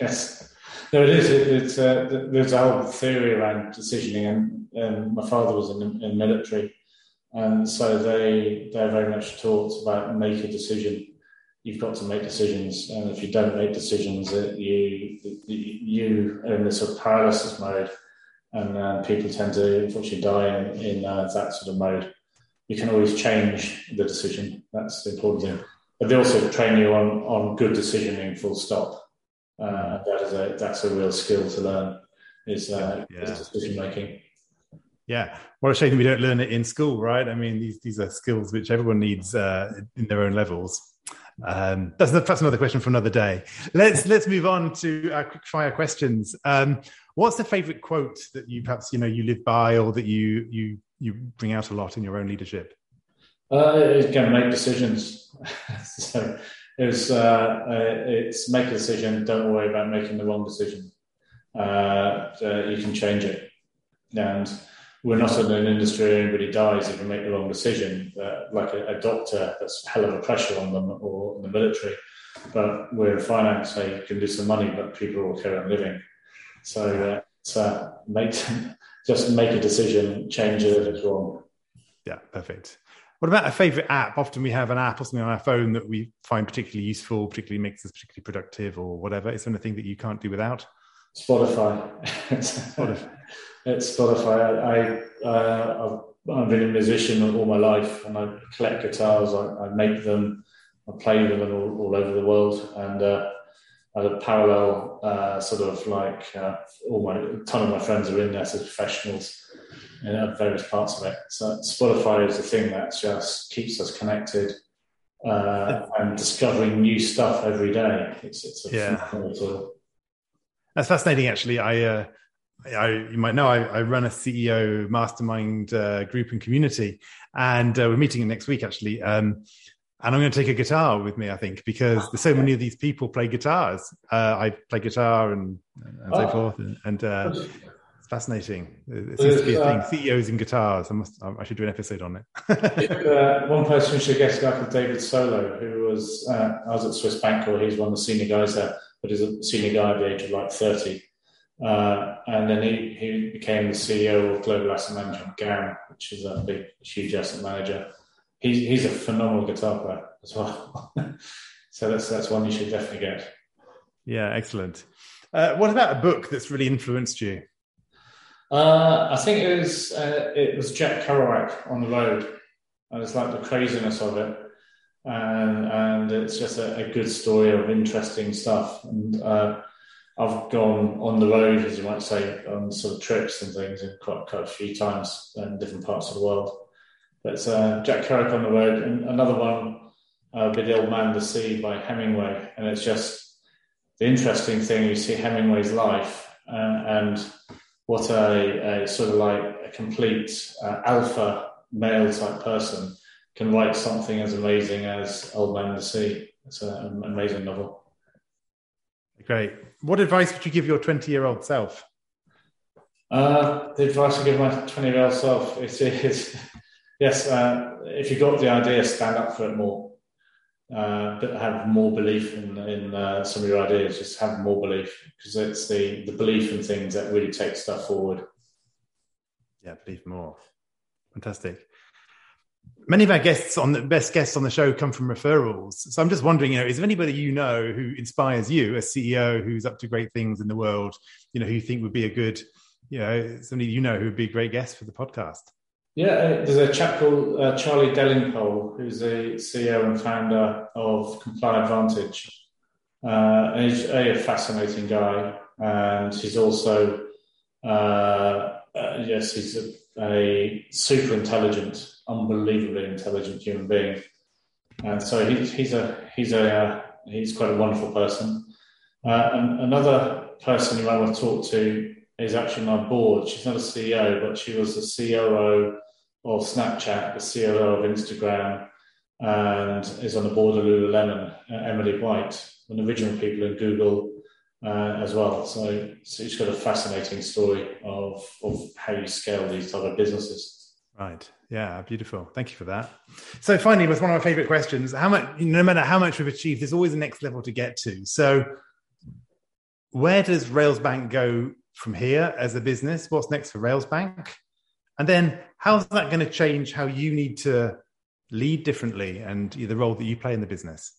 yes, 0.01 0.55
no, 0.93 1.03
it 1.03 1.09
is. 1.09 1.31
It, 1.31 1.49
it's 1.49 1.79
uh, 1.79 2.29
there's 2.31 2.53
a 2.53 2.59
whole 2.59 2.85
theory 2.85 3.35
around 3.35 3.75
decisioning, 3.75 4.69
and 4.75 5.07
um, 5.07 5.15
my 5.15 5.29
father 5.29 5.55
was 5.55 5.71
in 5.71 5.99
the 5.99 6.13
military, 6.13 6.75
and 7.33 7.69
so 7.69 7.99
they 7.99 8.71
they're 8.73 8.91
very 8.91 9.11
much 9.11 9.41
taught 9.41 9.83
about 9.83 10.17
make 10.17 10.43
a 10.45 10.49
decision. 10.49 11.07
You've 11.65 11.81
got 11.81 11.97
to 11.97 12.05
make 12.05 12.23
decisions, 12.23 12.91
and 12.91 13.11
if 13.11 13.23
you 13.23 13.31
don't 13.31 13.57
make 13.57 13.73
decisions, 13.73 14.33
you 14.33 15.19
you 15.47 16.43
are 16.45 16.55
in 16.55 16.65
this 16.65 16.79
sort 16.79 16.93
of 16.93 16.99
paralysis 16.99 17.59
mode 17.59 17.91
and 18.53 18.77
uh, 18.77 19.03
people 19.03 19.31
tend 19.31 19.55
to 19.55 19.85
unfortunately 19.85 20.21
die 20.21 20.59
in, 20.59 20.81
in 20.81 21.05
uh, 21.05 21.29
that 21.35 21.53
sort 21.53 21.73
of 21.73 21.79
mode. 21.79 22.13
You 22.69 22.77
can 22.77 22.91
always 22.91 23.21
change 23.21 23.93
the 23.97 24.05
decision. 24.05 24.63
That's 24.73 25.03
the 25.05 25.15
important 25.15 25.43
thing. 25.43 25.65
But 25.99 26.09
they 26.09 26.15
also 26.15 26.51
train 26.51 26.79
you 26.79 26.95
on, 26.95 27.23
on 27.23 27.57
good 27.57 27.73
decisioning, 27.73 28.39
full 28.39 28.55
stop. 28.55 29.05
Uh, 29.61 29.99
that 30.05 30.23
is 30.23 30.33
a 30.33 30.57
that's 30.57 30.85
a 30.85 30.95
real 30.95 31.11
skill 31.11 31.49
to 31.51 31.61
learn. 31.61 32.01
Is, 32.47 32.71
uh, 32.71 33.05
yeah. 33.11 33.23
is 33.23 33.39
decision 33.39 33.77
making. 33.77 34.21
Yeah, 35.09 35.39
what 35.61 35.73
a 35.73 35.75
shame 35.75 35.97
we 35.97 36.05
don't 36.05 36.21
learn 36.21 36.39
it 36.39 36.53
in 36.53 36.63
school, 36.65 37.01
right? 37.01 37.27
I 37.27 37.35
mean, 37.35 37.59
these 37.59 37.81
these 37.81 37.99
are 37.99 38.11
skills 38.11 38.53
which 38.53 38.71
everyone 38.71 39.01
needs 39.01 39.35
uh, 39.35 39.73
in 39.97 40.07
their 40.07 40.23
own 40.23 40.35
levels. 40.35 40.81
Um, 41.45 41.95
that's, 41.99 42.13
another 42.13 42.59
question 42.59 42.81
for 42.81 42.91
another 42.91 43.09
day. 43.09 43.45
Let's 43.73 44.07
let's 44.07 44.27
move 44.27 44.45
on 44.45 44.75
to 44.75 45.11
our 45.13 45.25
quick 45.25 45.47
fire 45.47 45.71
questions. 45.71 46.37
Um, 46.45 46.83
what's 47.15 47.37
the 47.37 47.45
favorite 47.45 47.81
quote 47.81 48.19
that 48.35 48.51
you 48.51 48.63
perhaps 48.63 48.93
you 48.93 48.99
know 48.99 49.07
you 49.07 49.23
live 49.23 49.45
by, 49.45 49.79
or 49.79 49.93
that 49.93 50.05
you 50.05 50.47
you 50.51 50.79
you 51.01 51.15
bring 51.39 51.53
out 51.53 51.71
a 51.71 51.75
lot 51.75 51.97
in 51.97 52.05
your 52.05 52.19
own 52.19 52.29
leadership? 52.29 52.75
Uh, 53.51 53.73
it's 53.77 54.13
going 54.13 54.31
to 54.31 54.39
make 54.39 54.51
decisions. 54.51 55.35
so 55.97 56.39
it's 56.77 57.11
uh, 57.11 57.65
it's 58.07 58.51
make 58.51 58.67
a 58.67 58.71
decision. 58.71 59.25
Don't 59.25 59.55
worry 59.55 59.71
about 59.71 59.89
making 59.89 60.19
the 60.19 60.25
wrong 60.27 60.45
decision. 60.45 60.93
Uh, 61.59 62.31
uh 62.43 62.65
you 62.69 62.83
can 62.83 62.93
change 62.93 63.25
it, 63.25 63.49
and 64.15 64.51
we're 65.05 65.17
not 65.17 65.39
in 65.39 65.51
an 65.53 65.67
industry 65.67 66.07
where 66.07 66.23
anybody 66.23 66.51
dies 66.51 66.89
if 66.89 67.01
you 67.01 67.07
make 67.07 67.23
the 67.23 67.31
wrong 67.31 67.49
decision, 67.49 68.13
uh, 68.21 68.45
like 68.53 68.73
a, 68.75 68.87
a, 68.87 69.01
doctor, 69.01 69.55
that's 69.61 69.87
hell 69.87 70.05
of 70.05 70.15
a 70.15 70.21
pressure 70.21 70.59
on 70.59 70.73
them, 70.73 70.91
or 71.01 71.37
in 71.37 71.43
the 71.43 71.49
military. 71.49 71.95
But 72.53 72.95
we're 72.95 73.19
in 73.19 73.25
finance, 73.25 73.75
so 73.75 73.85
you 73.85 74.03
can 74.07 74.19
do 74.19 74.27
some 74.27 74.47
money, 74.47 74.71
but 74.71 74.97
people 74.97 75.23
will 75.23 75.41
carry 75.41 75.59
on 75.59 75.69
living. 75.69 76.01
So, 76.63 77.15
uh, 77.15 77.21
so 77.43 77.95
make, 78.07 78.33
just 79.07 79.31
make 79.33 79.51
a 79.51 79.61
decision, 79.61 80.29
change 80.31 80.65
it 80.65 80.77
if 80.77 80.87
it's 80.87 81.05
wrong. 81.05 81.43
Yeah, 82.05 82.19
perfect. 82.33 82.79
What 83.21 83.29
about 83.29 83.47
a 83.47 83.51
favorite 83.51 83.87
app? 83.89 84.17
Often 84.17 84.43
we 84.43 84.51
have 84.53 84.71
an 84.71 84.79
app 84.79 85.01
or 85.01 85.05
something 85.05 85.21
on 85.21 85.29
our 85.29 85.41
phone 85.41 85.73
that 85.73 85.89
we 85.89 86.13
find 86.23 86.47
particularly 86.47 86.87
useful, 86.87 87.27
particularly 87.27 87.61
makes 87.61 87.85
us 87.85 87.91
particularly 87.91 88.23
productive 88.23 88.79
or 88.79 88.97
whatever. 88.97 89.31
Is 89.31 89.45
there 89.45 89.53
anything 89.53 89.75
that 89.77 89.85
you 89.85 89.97
can't 89.97 90.21
do 90.21 90.31
without? 90.31 90.67
Spotify. 91.19 92.07
Spotify. 92.31 93.11
it's 93.67 93.97
Spotify. 93.97 95.03
I, 95.25 95.27
uh, 95.27 96.03
I've, 96.29 96.37
I've, 96.37 96.49
been 96.49 96.63
a 96.63 96.73
musician 96.73 97.35
all 97.35 97.45
my 97.45 97.57
life, 97.57 98.05
and 98.05 98.17
I 98.17 98.39
collect 98.57 98.83
guitars. 98.83 99.35
I, 99.35 99.65
I 99.65 99.69
make 99.71 100.05
them, 100.05 100.45
I 100.89 100.93
play 100.99 101.27
them 101.27 101.41
all, 101.53 101.81
all 101.81 101.97
over 101.97 102.13
the 102.13 102.25
world, 102.25 102.73
and 102.77 103.03
uh, 103.03 103.31
I 103.97 104.03
have 104.03 104.13
a 104.13 104.17
parallel 104.19 105.01
uh, 105.03 105.41
sort 105.41 105.63
of 105.63 105.87
like 105.87 106.25
uh, 106.37 106.57
all 106.91 107.03
my 107.03 107.19
a 107.19 107.45
ton 107.45 107.63
of 107.63 107.71
my 107.71 107.79
friends 107.79 108.11
are 108.11 108.21
in 108.21 108.33
there 108.33 108.43
as 108.43 108.53
professionals 108.53 109.35
in 110.05 110.35
various 110.39 110.69
parts 110.69 111.01
of 111.01 111.07
it. 111.07 111.17
So 111.31 111.59
Spotify 111.65 112.29
is 112.29 112.37
the 112.37 112.43
thing 112.43 112.71
that 112.71 112.95
just 113.01 113.51
keeps 113.51 113.81
us 113.81 113.97
connected. 113.97 114.53
Uh, 115.27 115.85
and 115.99 116.17
discovering 116.17 116.81
new 116.81 116.97
stuff 116.97 117.45
every 117.45 117.73
day. 117.73 118.17
It's, 118.23 118.45
it's 118.45 118.65
a 118.67 118.71
yeah. 118.71 119.09
tool. 119.11 119.75
That's 120.79 120.87
fascinating, 120.87 121.27
actually. 121.27 121.59
I, 121.59 121.83
uh, 121.83 122.05
I, 122.65 122.91
you 123.11 123.19
might 123.19 123.35
know 123.35 123.49
I, 123.49 123.65
I 123.65 123.83
run 123.83 124.05
a 124.05 124.09
CEO 124.09 124.89
mastermind 124.89 125.75
uh, 125.75 126.05
group 126.05 126.31
and 126.31 126.41
community, 126.41 127.01
and 127.35 127.77
uh, 127.77 127.89
we're 127.89 127.97
meeting 127.97 128.29
next 128.29 128.47
week 128.47 128.63
actually. 128.63 129.03
Um, 129.03 129.43
and 130.01 130.15
I'm 130.15 130.21
going 130.21 130.31
to 130.31 130.39
take 130.39 130.47
a 130.47 130.55
guitar 130.55 131.03
with 131.03 131.19
me, 131.19 131.31
I 131.31 131.37
think, 131.37 131.65
because 131.65 132.09
there's 132.13 132.21
so 132.21 132.33
many 132.33 132.53
of 132.53 132.61
these 132.61 132.77
people 132.77 133.09
play 133.09 133.27
guitars. 133.27 133.93
Uh, 134.13 134.37
I 134.39 134.57
play 134.71 134.79
guitar 134.79 135.33
and, 135.33 135.59
and 135.85 136.15
so 136.15 136.21
oh. 136.21 136.31
forth, 136.31 136.59
and, 136.61 136.77
and 136.85 137.03
uh, 137.03 137.33
it's 137.35 138.07
fascinating. 138.09 138.77
It 138.87 139.19
seems 139.19 139.41
to 139.41 139.47
be 139.47 139.57
a 139.57 139.65
thing. 139.65 139.79
Uh, 139.81 139.85
CEOs 139.85 140.29
and 140.29 140.39
guitars. 140.39 140.93
I 140.93 140.95
must. 140.95 141.21
I 141.21 141.43
should 141.43 141.57
do 141.57 141.65
an 141.65 141.71
episode 141.71 142.03
on 142.03 142.15
it. 142.15 143.49
one 143.51 143.65
person 143.65 143.99
should 143.99 144.19
get 144.19 144.41
guy 144.41 144.53
called 144.53 144.71
David 144.71 145.01
Solo, 145.01 145.59
who 145.59 145.89
was 145.89 146.29
I 146.29 146.69
was 146.69 146.85
at 146.85 146.95
Swiss 146.95 147.21
Bank, 147.21 147.49
or 147.49 147.59
he's 147.59 147.77
one 147.77 147.89
of 147.89 147.95
the 147.95 148.01
senior 148.01 148.29
guys 148.29 148.55
there 148.55 148.79
but 149.01 149.11
he's 149.11 149.21
a 149.21 149.43
senior 149.43 149.73
guy 149.73 149.91
at 149.93 149.99
the 149.99 150.15
age 150.15 150.23
of 150.23 150.31
like 150.31 150.51
30. 150.51 151.03
Uh, 151.65 152.17
and 152.27 152.49
then 152.49 152.63
he, 152.63 152.97
he 152.99 153.31
became 153.31 153.67
the 153.67 153.73
CEO 153.73 154.37
of 154.37 154.43
Global 154.43 154.73
Asset 154.73 154.97
Management, 154.97 155.37
GAM, 155.37 155.77
which 155.89 156.13
is 156.13 156.25
a 156.25 156.43
big, 156.47 156.67
huge 156.83 157.15
asset 157.15 157.43
manager. 157.43 157.91
He's, 158.39 158.59
he's 158.59 158.85
a 158.85 158.91
phenomenal 158.91 159.47
guitar 159.47 159.81
player 159.81 160.05
as 160.23 160.35
well. 160.37 160.93
so 161.71 161.91
that's, 161.91 162.09
that's 162.09 162.31
one 162.31 162.45
you 162.45 162.53
should 162.53 162.71
definitely 162.71 163.01
get. 163.01 163.35
Yeah, 164.07 164.31
excellent. 164.31 164.85
Uh, 165.33 165.57
what 165.57 165.71
about 165.71 165.97
a 165.97 166.01
book 166.01 166.31
that's 166.31 166.51
really 166.51 166.67
influenced 166.67 167.21
you? 167.21 167.43
Uh, 168.51 169.09
I 169.11 169.17
think 169.17 169.43
it 169.43 169.59
was 169.59 169.93
uh, 169.93 170.33
it 170.35 170.57
was 170.57 170.73
Jack 170.73 171.05
Kerouac 171.05 171.71
on 171.71 171.83
the 171.83 171.89
road. 171.89 172.39
I 172.91 172.99
just 172.99 173.15
like 173.15 173.31
the 173.31 173.47
craziness 173.47 174.01
of 174.01 174.17
it 174.17 174.39
and, 175.09 175.67
and 175.67 176.13
it's 176.13 176.39
just 176.39 176.59
a, 176.59 176.77
a, 176.77 176.93
good 176.93 177.11
story 177.11 177.51
of 177.51 177.71
interesting 177.71 178.35
stuff. 178.35 178.85
And 178.85 179.21
uh, 179.23 179.63
I've 180.19 180.51
gone 180.51 180.99
on 181.01 181.19
the 181.19 181.29
road, 181.29 181.65
as 181.65 181.79
you 181.79 181.85
might 181.85 182.03
say, 182.03 182.45
on 182.45 182.71
sort 182.71 182.97
of 182.97 183.01
trips 183.01 183.41
and 183.41 183.55
things, 183.55 183.81
and 183.81 183.99
quite, 184.01 184.27
quite 184.27 184.43
a 184.43 184.47
few 184.47 184.75
times 184.75 185.33
in 185.37 185.59
different 185.59 185.87
parts 185.87 186.09
of 186.09 186.17
the 186.17 186.25
world. 186.25 186.51
But 187.25 187.47
uh, 187.49 187.83
Jack 187.85 188.05
Kerouac 188.05 188.33
on 188.33 188.43
the 188.43 188.51
road, 188.51 188.83
and 188.83 189.09
another 189.09 189.35
one, 189.35 189.81
uh, 190.35 190.51
Big 190.51 190.71
Old 190.71 190.91
Man 190.91 191.15
the 191.15 191.21
Sea 191.23 191.59
by 191.61 191.79
Hemingway, 191.79 192.53
and 192.59 192.67
it's 192.67 192.85
just 192.85 193.39
the 193.99 194.07
interesting 194.07 194.61
thing. 194.61 194.89
You 194.89 194.95
see 194.95 195.15
Hemingway's 195.15 195.73
life 195.73 196.31
uh, 196.53 196.85
and 196.87 197.25
what 197.87 198.11
a, 198.11 198.83
a, 198.83 198.87
sort 198.87 199.09
of 199.09 199.15
like 199.15 199.43
a 199.65 199.71
complete 199.73 200.53
uh, 200.63 200.83
alpha 200.85 201.51
male 201.73 202.13
type 202.13 202.45
person 202.45 202.95
can 203.39 203.53
write 203.53 203.77
something 203.77 204.21
as 204.21 204.35
amazing 204.35 204.85
as 204.85 205.31
Old 205.33 205.55
Man 205.55 205.77
the 205.77 205.81
Sea. 205.81 206.29
It's 206.45 206.61
an 206.61 207.05
amazing 207.05 207.45
novel. 207.45 207.85
Great. 209.25 209.53
What 209.81 210.01
advice 210.01 210.33
would 210.33 210.45
you 210.45 210.51
give 210.51 210.67
your 210.67 210.79
20 210.79 211.13
year 211.13 211.25
old 211.25 211.45
self? 211.45 211.85
Uh, 213.13 213.73
the 213.75 213.85
advice 213.85 214.19
I 214.19 214.25
give 214.25 214.41
my 214.41 214.51
20 214.51 214.89
year 214.89 215.05
old 215.05 215.15
self 215.15 215.63
is, 215.63 215.81
is 215.81 216.37
yes, 216.99 217.29
uh, 217.29 217.77
if 217.85 218.11
you've 218.11 218.19
got 218.19 218.41
the 218.41 218.49
idea, 218.49 218.83
stand 218.83 219.17
up 219.17 219.37
for 219.37 219.49
it 219.49 219.57
more. 219.57 219.93
Uh, 220.75 221.19
but 221.21 221.37
have 221.37 221.69
more 221.69 221.93
belief 221.93 222.35
in, 222.35 222.59
in 222.59 222.93
uh, 222.93 223.23
some 223.23 223.45
of 223.45 223.49
your 223.49 223.65
ideas. 223.65 223.99
Just 223.99 224.19
have 224.19 224.41
more 224.41 224.61
belief 224.61 225.01
because 225.17 225.37
it's 225.37 225.69
the, 225.69 226.05
the 226.07 226.13
belief 226.13 226.51
in 226.53 226.61
things 226.61 226.93
that 226.95 227.13
really 227.13 227.31
takes 227.31 227.63
stuff 227.63 227.87
forward. 227.87 228.27
Yeah, 229.63 229.77
believe 229.85 230.05
more. 230.07 230.37
Fantastic 231.13 231.68
many 232.87 233.05
of 233.05 233.11
our 233.11 233.19
guests 233.19 233.59
on 233.59 233.73
the 233.73 233.83
best 233.83 234.13
guests 234.13 234.37
on 234.37 234.43
the 234.43 234.51
show 234.51 234.73
come 234.73 234.93
from 234.93 235.09
referrals. 235.09 235.75
So 235.75 236.03
I'm 236.03 236.09
just 236.09 236.23
wondering, 236.23 236.53
you 236.53 236.61
know, 236.61 236.67
is 236.67 236.77
there 236.77 236.85
anybody 236.85 237.13
you 237.13 237.33
know 237.33 237.71
who 237.73 237.95
inspires 237.97 238.51
you, 238.51 238.77
a 238.77 238.81
CEO 238.81 239.45
who's 239.45 239.67
up 239.67 239.79
to 239.81 239.89
great 239.89 240.13
things 240.13 240.41
in 240.41 240.49
the 240.49 240.57
world, 240.57 240.97
you 241.33 241.41
know, 241.41 241.47
who 241.47 241.55
you 241.55 241.61
think 241.61 241.83
would 241.83 241.93
be 241.93 242.05
a 242.05 242.15
good, 242.15 242.41
you 242.89 242.99
know, 242.99 243.39
somebody 243.43 243.71
you 243.71 243.81
know 243.81 243.99
who 243.99 244.07
would 244.07 244.17
be 244.17 244.25
a 244.25 244.33
great 244.33 244.53
guest 244.53 244.77
for 244.77 244.85
the 244.85 244.93
podcast? 244.93 245.43
Yeah, 245.95 246.07
uh, 246.07 246.45
there's 246.45 246.57
a 246.57 246.73
chap 246.73 247.01
called 247.01 247.41
uh, 247.41 247.59
Charlie 247.59 247.93
Delingpole, 247.93 248.77
who's 248.77 249.01
the 249.01 249.35
CEO 249.35 249.85
and 249.85 250.01
founder 250.01 250.69
of 250.77 251.21
Comply 251.21 251.61
Advantage. 251.61 252.31
Uh, 253.05 253.53
and 253.55 253.71
he's 253.71 253.85
a, 253.87 254.15
fascinating 254.15 254.87
guy, 254.87 255.39
and 255.59 256.15
he's 256.15 256.37
also, 256.37 257.07
uh, 257.65 257.69
uh 257.69 259.05
yes, 259.07 259.35
he's 259.35 259.57
a, 259.57 259.73
a 260.01 260.67
super 260.71 261.15
intelligent 261.15 261.93
unbelievably 262.09 262.85
intelligent 262.85 263.43
human 263.43 263.69
being. 263.69 264.03
And 264.85 265.03
so 265.03 265.29
he's, 265.29 265.53
he's 265.53 265.73
a 265.75 266.09
he's 266.17 266.33
a 266.33 266.53
uh, 266.53 266.83
he's 267.07 267.37
quite 267.37 267.51
a 267.51 267.57
wonderful 267.57 267.93
person. 267.93 268.47
Uh, 269.05 269.31
and 269.33 269.61
another 269.61 270.29
person 270.43 270.79
you 270.79 270.85
might 270.85 270.99
want 270.99 271.15
to 271.15 271.21
talk 271.21 271.47
to 271.51 271.95
is 272.19 272.35
actually 272.35 272.67
my 272.67 272.77
board. 272.89 273.29
She's 273.29 273.47
not 273.47 273.57
a 273.57 273.61
CEO, 273.61 274.21
but 274.21 274.39
she 274.39 274.57
was 274.57 274.75
the 274.75 275.13
COO 275.13 275.79
of 276.25 276.43
Snapchat, 276.43 277.15
the 277.15 277.41
COO 277.41 277.59
of 277.59 277.91
Instagram, 277.91 278.69
and 279.21 279.85
is 280.03 280.17
on 280.17 280.25
the 280.25 280.35
board 280.35 280.59
of 280.59 280.65
Lululemon. 280.65 281.35
Uh, 281.51 281.55
Emily 281.55 281.99
White, 281.99 282.51
one 282.67 282.79
of 282.79 282.87
the 282.87 282.93
original 282.93 283.19
people 283.19 283.47
in 283.47 283.55
Google, 283.55 284.08
uh, 284.65 285.01
as 285.03 285.15
well. 285.15 285.47
So, 285.47 285.95
so 286.03 286.23
it's 286.23 286.37
got 286.37 286.49
a 286.49 286.53
fascinating 286.53 287.23
story 287.23 287.77
of, 287.85 288.25
of 288.43 288.69
how 288.77 288.95
you 288.95 289.07
scale 289.07 289.49
these 289.49 289.73
type 289.73 289.83
of 289.83 289.97
businesses. 289.97 290.75
Right. 290.99 291.31
Yeah. 291.49 291.81
Beautiful. 291.83 292.29
Thank 292.35 292.51
you 292.51 292.57
for 292.57 292.65
that. 292.65 292.91
So 293.41 293.57
finally, 293.57 293.87
was 293.87 294.01
one 294.01 294.11
of 294.11 294.19
my 294.19 294.25
favorite 294.25 294.49
questions. 294.49 294.93
How 294.93 295.09
much, 295.09 295.39
no 295.39 295.63
matter 295.63 295.81
how 295.81 295.99
much 295.99 296.19
we've 296.19 296.29
achieved, 296.29 296.61
there's 296.61 296.73
always 296.73 296.93
a 296.93 296.97
next 296.97 297.23
level 297.23 297.41
to 297.43 297.53
get 297.53 297.77
to. 297.79 298.05
So 298.05 298.45
where 299.93 300.23
does 300.23 300.47
Railsbank 300.47 301.11
go 301.11 301.53
from 301.75 301.95
here 301.95 302.35
as 302.37 302.55
a 302.57 302.61
business? 302.61 303.11
What's 303.11 303.31
next 303.31 303.53
for 303.53 303.61
Railsbank? 303.61 304.29
And 304.99 305.09
then 305.09 305.39
how's 305.57 305.87
that 305.89 306.11
going 306.11 306.21
to 306.21 306.31
change 306.31 306.73
how 306.73 306.87
you 306.87 307.13
need 307.13 307.39
to 307.39 307.77
lead 308.33 308.65
differently 308.65 309.21
and 309.21 309.53
the 309.53 309.77
role 309.77 309.95
that 309.95 310.05
you 310.05 310.17
play 310.17 310.35
in 310.35 310.41
the 310.41 310.47
business? 310.47 310.93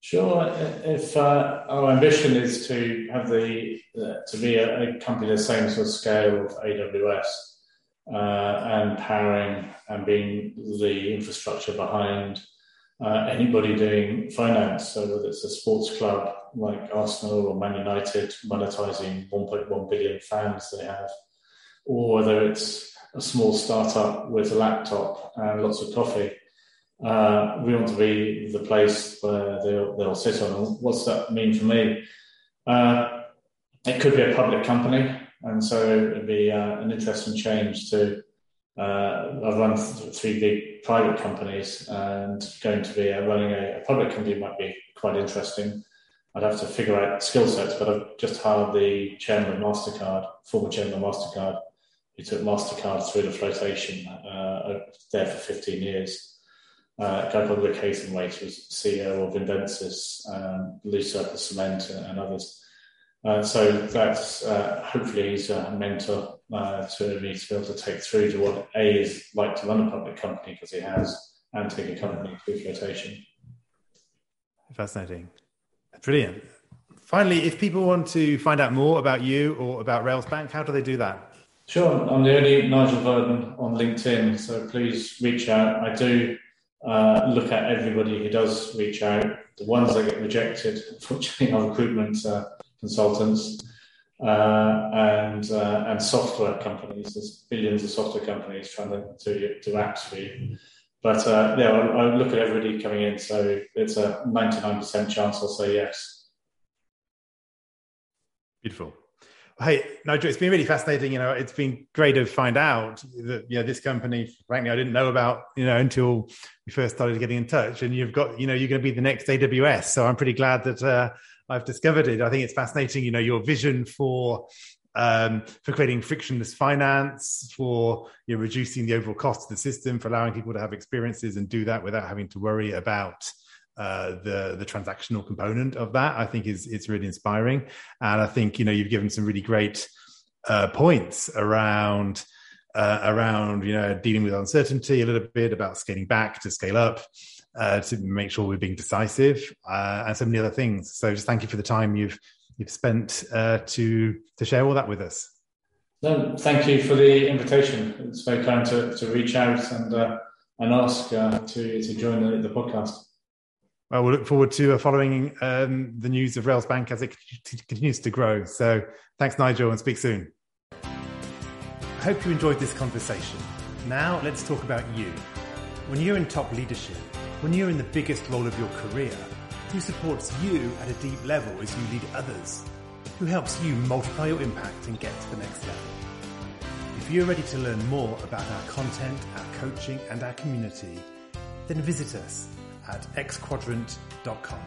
Sure. 0.00 0.52
If 0.84 1.16
uh, 1.16 1.64
our 1.68 1.90
ambition 1.90 2.36
is 2.36 2.68
to 2.68 3.08
have 3.12 3.28
the 3.28 3.80
uh, 4.00 4.14
to 4.28 4.36
be 4.36 4.54
a, 4.54 4.96
a, 4.96 5.00
company 5.00 5.30
the 5.30 5.38
same 5.38 5.68
sort 5.68 5.88
of 5.88 5.92
scale 5.92 6.46
of 6.46 6.52
AWS 6.52 7.26
uh, 8.12 8.16
and 8.16 8.98
powering 8.98 9.68
and 9.88 10.06
being 10.06 10.54
the 10.78 11.14
infrastructure 11.14 11.72
behind 11.72 12.40
uh, 13.04 13.28
anybody 13.30 13.76
doing 13.76 14.30
finance, 14.30 14.88
so 14.88 15.02
whether 15.02 15.28
it's 15.28 15.44
a 15.44 15.50
sports 15.50 15.96
club 15.98 16.34
like 16.54 16.90
Arsenal 16.92 17.46
or 17.46 17.58
Man 17.58 17.74
United 17.74 18.34
monetizing 18.46 19.28
1.1 19.30 19.90
billion 19.90 20.20
fans 20.20 20.72
they 20.76 20.84
have, 20.84 21.10
or 21.86 22.14
whether 22.14 22.50
it's 22.50 22.96
a 23.14 23.20
small 23.20 23.52
startup 23.52 24.30
with 24.30 24.52
a 24.52 24.54
laptop 24.54 25.32
and 25.36 25.62
lots 25.62 25.80
of 25.80 25.94
coffee 25.94 26.32
uh, 27.04 27.62
we 27.64 27.74
want 27.74 27.88
to 27.88 27.96
be 27.96 28.50
the 28.52 28.58
place 28.60 29.18
where 29.20 29.62
they'll, 29.62 29.96
they'll 29.96 30.14
sit 30.14 30.42
on. 30.42 30.50
What's 30.80 31.04
that 31.04 31.32
mean 31.32 31.54
for 31.54 31.64
me? 31.64 32.04
Uh, 32.66 33.22
it 33.86 34.00
could 34.00 34.16
be 34.16 34.22
a 34.22 34.34
public 34.34 34.64
company, 34.64 35.16
and 35.42 35.62
so 35.62 36.10
it'd 36.10 36.26
be 36.26 36.50
uh, 36.50 36.80
an 36.80 36.90
interesting 36.90 37.36
change 37.36 37.90
to. 37.90 38.22
Uh, 38.76 39.40
I've 39.44 39.58
run 39.58 39.76
three 39.76 40.38
big 40.38 40.82
private 40.82 41.20
companies, 41.20 41.88
and 41.88 42.44
going 42.62 42.82
to 42.82 42.92
be 42.94 43.12
uh, 43.12 43.22
running 43.22 43.52
a, 43.52 43.80
a, 43.80 43.84
public 43.86 44.10
company 44.10 44.34
might 44.36 44.58
be 44.58 44.74
quite 44.96 45.16
interesting. 45.16 45.82
I'd 46.34 46.42
have 46.42 46.60
to 46.60 46.66
figure 46.66 47.00
out 47.00 47.22
skill 47.22 47.48
sets, 47.48 47.74
but 47.74 47.88
I've 47.88 48.18
just 48.18 48.42
hired 48.42 48.74
the 48.74 49.16
chairman 49.18 49.52
of 49.52 49.58
Mastercard, 49.58 50.28
former 50.44 50.68
chairman 50.68 50.94
of 50.94 51.00
Mastercard, 51.00 51.58
who 52.16 52.22
took 52.22 52.42
Mastercard 52.42 53.10
through 53.10 53.22
the 53.22 53.32
flotation 53.32 54.06
uh, 54.08 54.80
there 55.12 55.26
for 55.26 55.38
15 55.38 55.82
years 55.82 56.37
uh, 56.98 57.26
a 57.28 57.32
guy 57.32 57.46
called 57.46 57.62
Rick 57.62 57.76
Haythornthwaite, 57.76 58.34
who's 58.34 58.68
CEO 58.68 59.26
of 59.26 59.34
Invensys, 59.34 60.28
um, 60.34 60.80
Lucerpa 60.84 61.36
Cement, 61.36 61.90
and 61.90 62.18
others. 62.18 62.64
Uh, 63.24 63.42
so 63.42 63.72
that's 63.72 64.44
uh, 64.44 64.82
hopefully 64.84 65.30
he's 65.30 65.50
a 65.50 65.70
mentor 65.72 66.38
uh, 66.52 66.86
to 66.86 67.20
me 67.20 67.34
to 67.34 67.48
be 67.48 67.54
able 67.54 67.66
to 67.66 67.74
take 67.74 68.00
through 68.00 68.30
to 68.32 68.38
what 68.38 68.68
A 68.76 69.00
is 69.00 69.28
like 69.34 69.60
to 69.60 69.66
run 69.66 69.86
a 69.86 69.90
public 69.90 70.16
company 70.16 70.54
because 70.54 70.70
he 70.70 70.80
has, 70.80 71.34
and 71.52 71.70
take 71.70 71.96
a 71.96 72.00
company 72.00 72.36
through 72.44 72.60
flotation. 72.60 73.24
Fascinating. 74.74 75.28
Brilliant. 76.02 76.44
Finally, 77.00 77.44
if 77.44 77.58
people 77.58 77.84
want 77.84 78.06
to 78.08 78.38
find 78.38 78.60
out 78.60 78.72
more 78.72 78.98
about 78.98 79.22
you 79.22 79.54
or 79.54 79.80
about 79.80 80.04
Railsbank, 80.04 80.50
how 80.50 80.62
do 80.62 80.72
they 80.72 80.82
do 80.82 80.96
that? 80.98 81.32
Sure. 81.66 82.08
I'm 82.08 82.22
the 82.22 82.36
only 82.36 82.68
Nigel 82.68 83.00
Verdon 83.00 83.54
on 83.58 83.74
LinkedIn, 83.74 84.38
so 84.38 84.66
please 84.68 85.18
reach 85.20 85.48
out. 85.48 85.82
I 85.82 85.94
do 85.94 86.38
uh, 86.86 87.30
look 87.34 87.50
at 87.52 87.70
everybody 87.70 88.18
who 88.18 88.28
does 88.28 88.76
reach 88.76 89.02
out. 89.02 89.38
The 89.56 89.64
ones 89.64 89.94
that 89.94 90.06
get 90.06 90.20
rejected, 90.20 90.80
unfortunately, 90.92 91.52
are 91.56 91.68
recruitment 91.68 92.24
uh, 92.24 92.44
consultants 92.80 93.58
uh, 94.22 94.90
and 94.92 95.50
uh, 95.50 95.84
and 95.88 96.02
software 96.02 96.58
companies. 96.58 97.14
There's 97.14 97.44
billions 97.50 97.84
of 97.84 97.90
software 97.90 98.24
companies 98.24 98.70
trying 98.70 98.90
to 98.90 99.14
do, 99.24 99.54
do 99.62 99.72
apps 99.72 100.00
for 100.00 100.16
you. 100.16 100.56
But 101.02 101.26
uh, 101.26 101.56
yeah, 101.58 101.70
I, 101.70 101.86
I, 101.86 102.16
look 102.16 102.28
at 102.28 102.38
everybody 102.38 102.80
coming 102.82 103.02
in, 103.02 103.18
so 103.18 103.60
it's 103.74 103.96
a 103.96 104.24
99% 104.26 105.08
chance 105.08 105.36
I'll 105.36 105.48
say 105.48 105.74
yes. 105.74 106.28
Beautiful. 108.62 108.92
Hey, 109.60 109.82
Nigel, 110.04 110.28
it's 110.28 110.38
been 110.38 110.52
really 110.52 110.64
fascinating. 110.64 111.10
You 111.10 111.18
know, 111.18 111.32
it's 111.32 111.50
been 111.50 111.88
great 111.92 112.12
to 112.12 112.24
find 112.26 112.56
out 112.56 113.02
that 113.24 113.46
you 113.48 113.58
know 113.58 113.64
this 113.64 113.80
company. 113.80 114.32
Frankly, 114.46 114.70
I 114.70 114.76
didn't 114.76 114.92
know 114.92 115.08
about 115.08 115.42
you 115.56 115.66
know 115.66 115.76
until 115.76 116.28
we 116.64 116.72
first 116.72 116.94
started 116.94 117.18
getting 117.18 117.38
in 117.38 117.46
touch. 117.48 117.82
And 117.82 117.92
you've 117.92 118.12
got 118.12 118.38
you 118.38 118.46
know 118.46 118.54
you're 118.54 118.68
going 118.68 118.80
to 118.80 118.84
be 118.84 118.92
the 118.92 119.00
next 119.00 119.26
AWS. 119.26 119.84
So 119.84 120.06
I'm 120.06 120.14
pretty 120.14 120.34
glad 120.34 120.62
that 120.62 120.80
uh, 120.80 121.10
I've 121.48 121.64
discovered 121.64 122.06
it. 122.06 122.20
I 122.20 122.30
think 122.30 122.44
it's 122.44 122.52
fascinating. 122.52 123.02
You 123.02 123.10
know, 123.10 123.18
your 123.18 123.42
vision 123.42 123.84
for 123.84 124.46
um, 124.94 125.42
for 125.64 125.72
creating 125.72 126.02
frictionless 126.02 126.54
finance, 126.54 127.52
for 127.56 128.08
you 128.28 128.36
know, 128.36 128.40
reducing 128.40 128.86
the 128.86 128.94
overall 128.94 129.16
cost 129.16 129.42
of 129.42 129.48
the 129.48 129.60
system, 129.60 129.98
for 129.98 130.06
allowing 130.06 130.34
people 130.34 130.52
to 130.52 130.60
have 130.60 130.72
experiences 130.72 131.36
and 131.36 131.48
do 131.48 131.64
that 131.64 131.82
without 131.82 132.06
having 132.06 132.28
to 132.28 132.38
worry 132.38 132.74
about 132.74 133.28
uh, 133.78 134.16
the 134.24 134.56
the 134.58 134.66
transactional 134.66 135.24
component 135.24 135.76
of 135.76 135.92
that 135.92 136.18
I 136.18 136.26
think 136.26 136.46
is 136.46 136.66
it's 136.66 136.88
really 136.88 137.06
inspiring, 137.06 137.62
and 138.00 138.20
I 138.20 138.26
think 138.26 138.58
you 138.58 138.64
know 138.64 138.72
you've 138.72 138.90
given 138.90 139.08
some 139.08 139.24
really 139.24 139.40
great 139.40 139.88
uh, 140.48 140.66
points 140.68 141.30
around 141.36 142.24
uh, 142.74 143.00
around 143.04 143.64
you 143.64 143.72
know 143.72 143.94
dealing 144.02 144.24
with 144.24 144.34
uncertainty 144.34 145.00
a 145.00 145.06
little 145.06 145.28
bit 145.32 145.52
about 145.52 145.78
scaling 145.78 146.06
back 146.06 146.42
to 146.42 146.50
scale 146.50 146.76
up 146.76 147.00
uh, 147.56 147.78
to 147.80 147.98
make 147.98 148.32
sure 148.32 148.48
we're 148.48 148.58
being 148.58 148.74
decisive 148.74 149.54
uh, 149.70 150.04
and 150.08 150.16
so 150.16 150.24
many 150.24 150.38
other 150.38 150.50
things. 150.50 150.94
So 150.94 151.14
just 151.14 151.26
thank 151.26 151.42
you 151.42 151.48
for 151.48 151.56
the 151.56 151.62
time 151.62 151.94
you've 151.94 152.18
you've 152.56 152.70
spent 152.70 153.26
to 153.30 154.16
to 154.38 154.44
share 154.44 154.66
all 154.66 154.74
that 154.74 154.88
with 154.88 155.00
us. 155.00 155.30
No, 156.02 156.34
thank 156.36 156.66
you 156.66 156.82
for 156.82 156.96
the 156.96 157.28
invitation. 157.28 157.94
It's 158.08 158.22
very 158.22 158.44
kind 158.44 158.66
to, 158.66 158.96
to 158.96 159.06
reach 159.06 159.36
out 159.36 159.70
and 159.70 159.94
and 160.58 160.74
ask 160.74 161.10
to 161.10 161.46
to 161.46 161.94
join 161.94 162.28
the, 162.28 162.48
the 162.48 162.52
podcast. 162.52 163.04
Well, 163.90 164.04
we'll 164.04 164.12
look 164.12 164.26
forward 164.26 164.50
to 164.52 164.74
uh, 164.74 164.78
following 164.78 165.34
um, 165.40 165.94
the 165.98 166.10
news 166.10 166.36
of 166.36 166.44
Railsbank 166.44 166.90
as 166.90 167.00
it 167.00 167.16
continues 167.44 168.00
to 168.00 168.10
grow. 168.10 168.44
So 168.44 168.82
thanks, 169.18 169.38
Nigel, 169.38 169.70
and 169.70 169.78
speak 169.78 169.96
soon. 169.96 170.30
I 170.82 172.02
hope 172.02 172.24
you 172.24 172.32
enjoyed 172.32 172.58
this 172.60 172.74
conversation. 172.74 173.38
Now 173.86 174.20
let's 174.22 174.46
talk 174.46 174.62
about 174.62 174.84
you. 174.94 175.06
When 175.88 176.00
you're 176.02 176.18
in 176.18 176.26
top 176.26 176.52
leadership, 176.52 176.96
when 177.40 177.54
you're 177.54 177.70
in 177.70 177.78
the 177.78 177.84
biggest 177.84 178.28
role 178.28 178.46
of 178.46 178.58
your 178.58 178.68
career, 178.68 179.16
who 179.72 179.80
supports 179.80 180.32
you 180.42 180.70
at 180.82 180.90
a 180.90 180.94
deep 180.94 181.24
level 181.24 181.58
as 181.62 181.74
you 181.74 181.82
lead 181.98 182.02
others? 182.14 182.64
Who 183.18 183.24
helps 183.24 183.62
you 183.62 183.74
multiply 183.74 184.26
your 184.26 184.42
impact 184.42 184.86
and 184.86 185.00
get 185.00 185.18
to 185.18 185.30
the 185.30 185.38
next 185.38 185.66
level? 185.66 185.82
If 186.98 187.10
you're 187.10 187.24
ready 187.24 187.42
to 187.42 187.58
learn 187.58 187.84
more 187.88 188.18
about 188.22 188.44
our 188.50 188.62
content, 188.68 189.18
our 189.36 189.46
coaching, 189.60 189.98
and 190.10 190.22
our 190.22 190.34
community, 190.34 191.00
then 191.68 191.80
visit 191.80 192.14
us 192.20 192.48
at 192.88 193.06
xquadrant.com. 193.16 194.58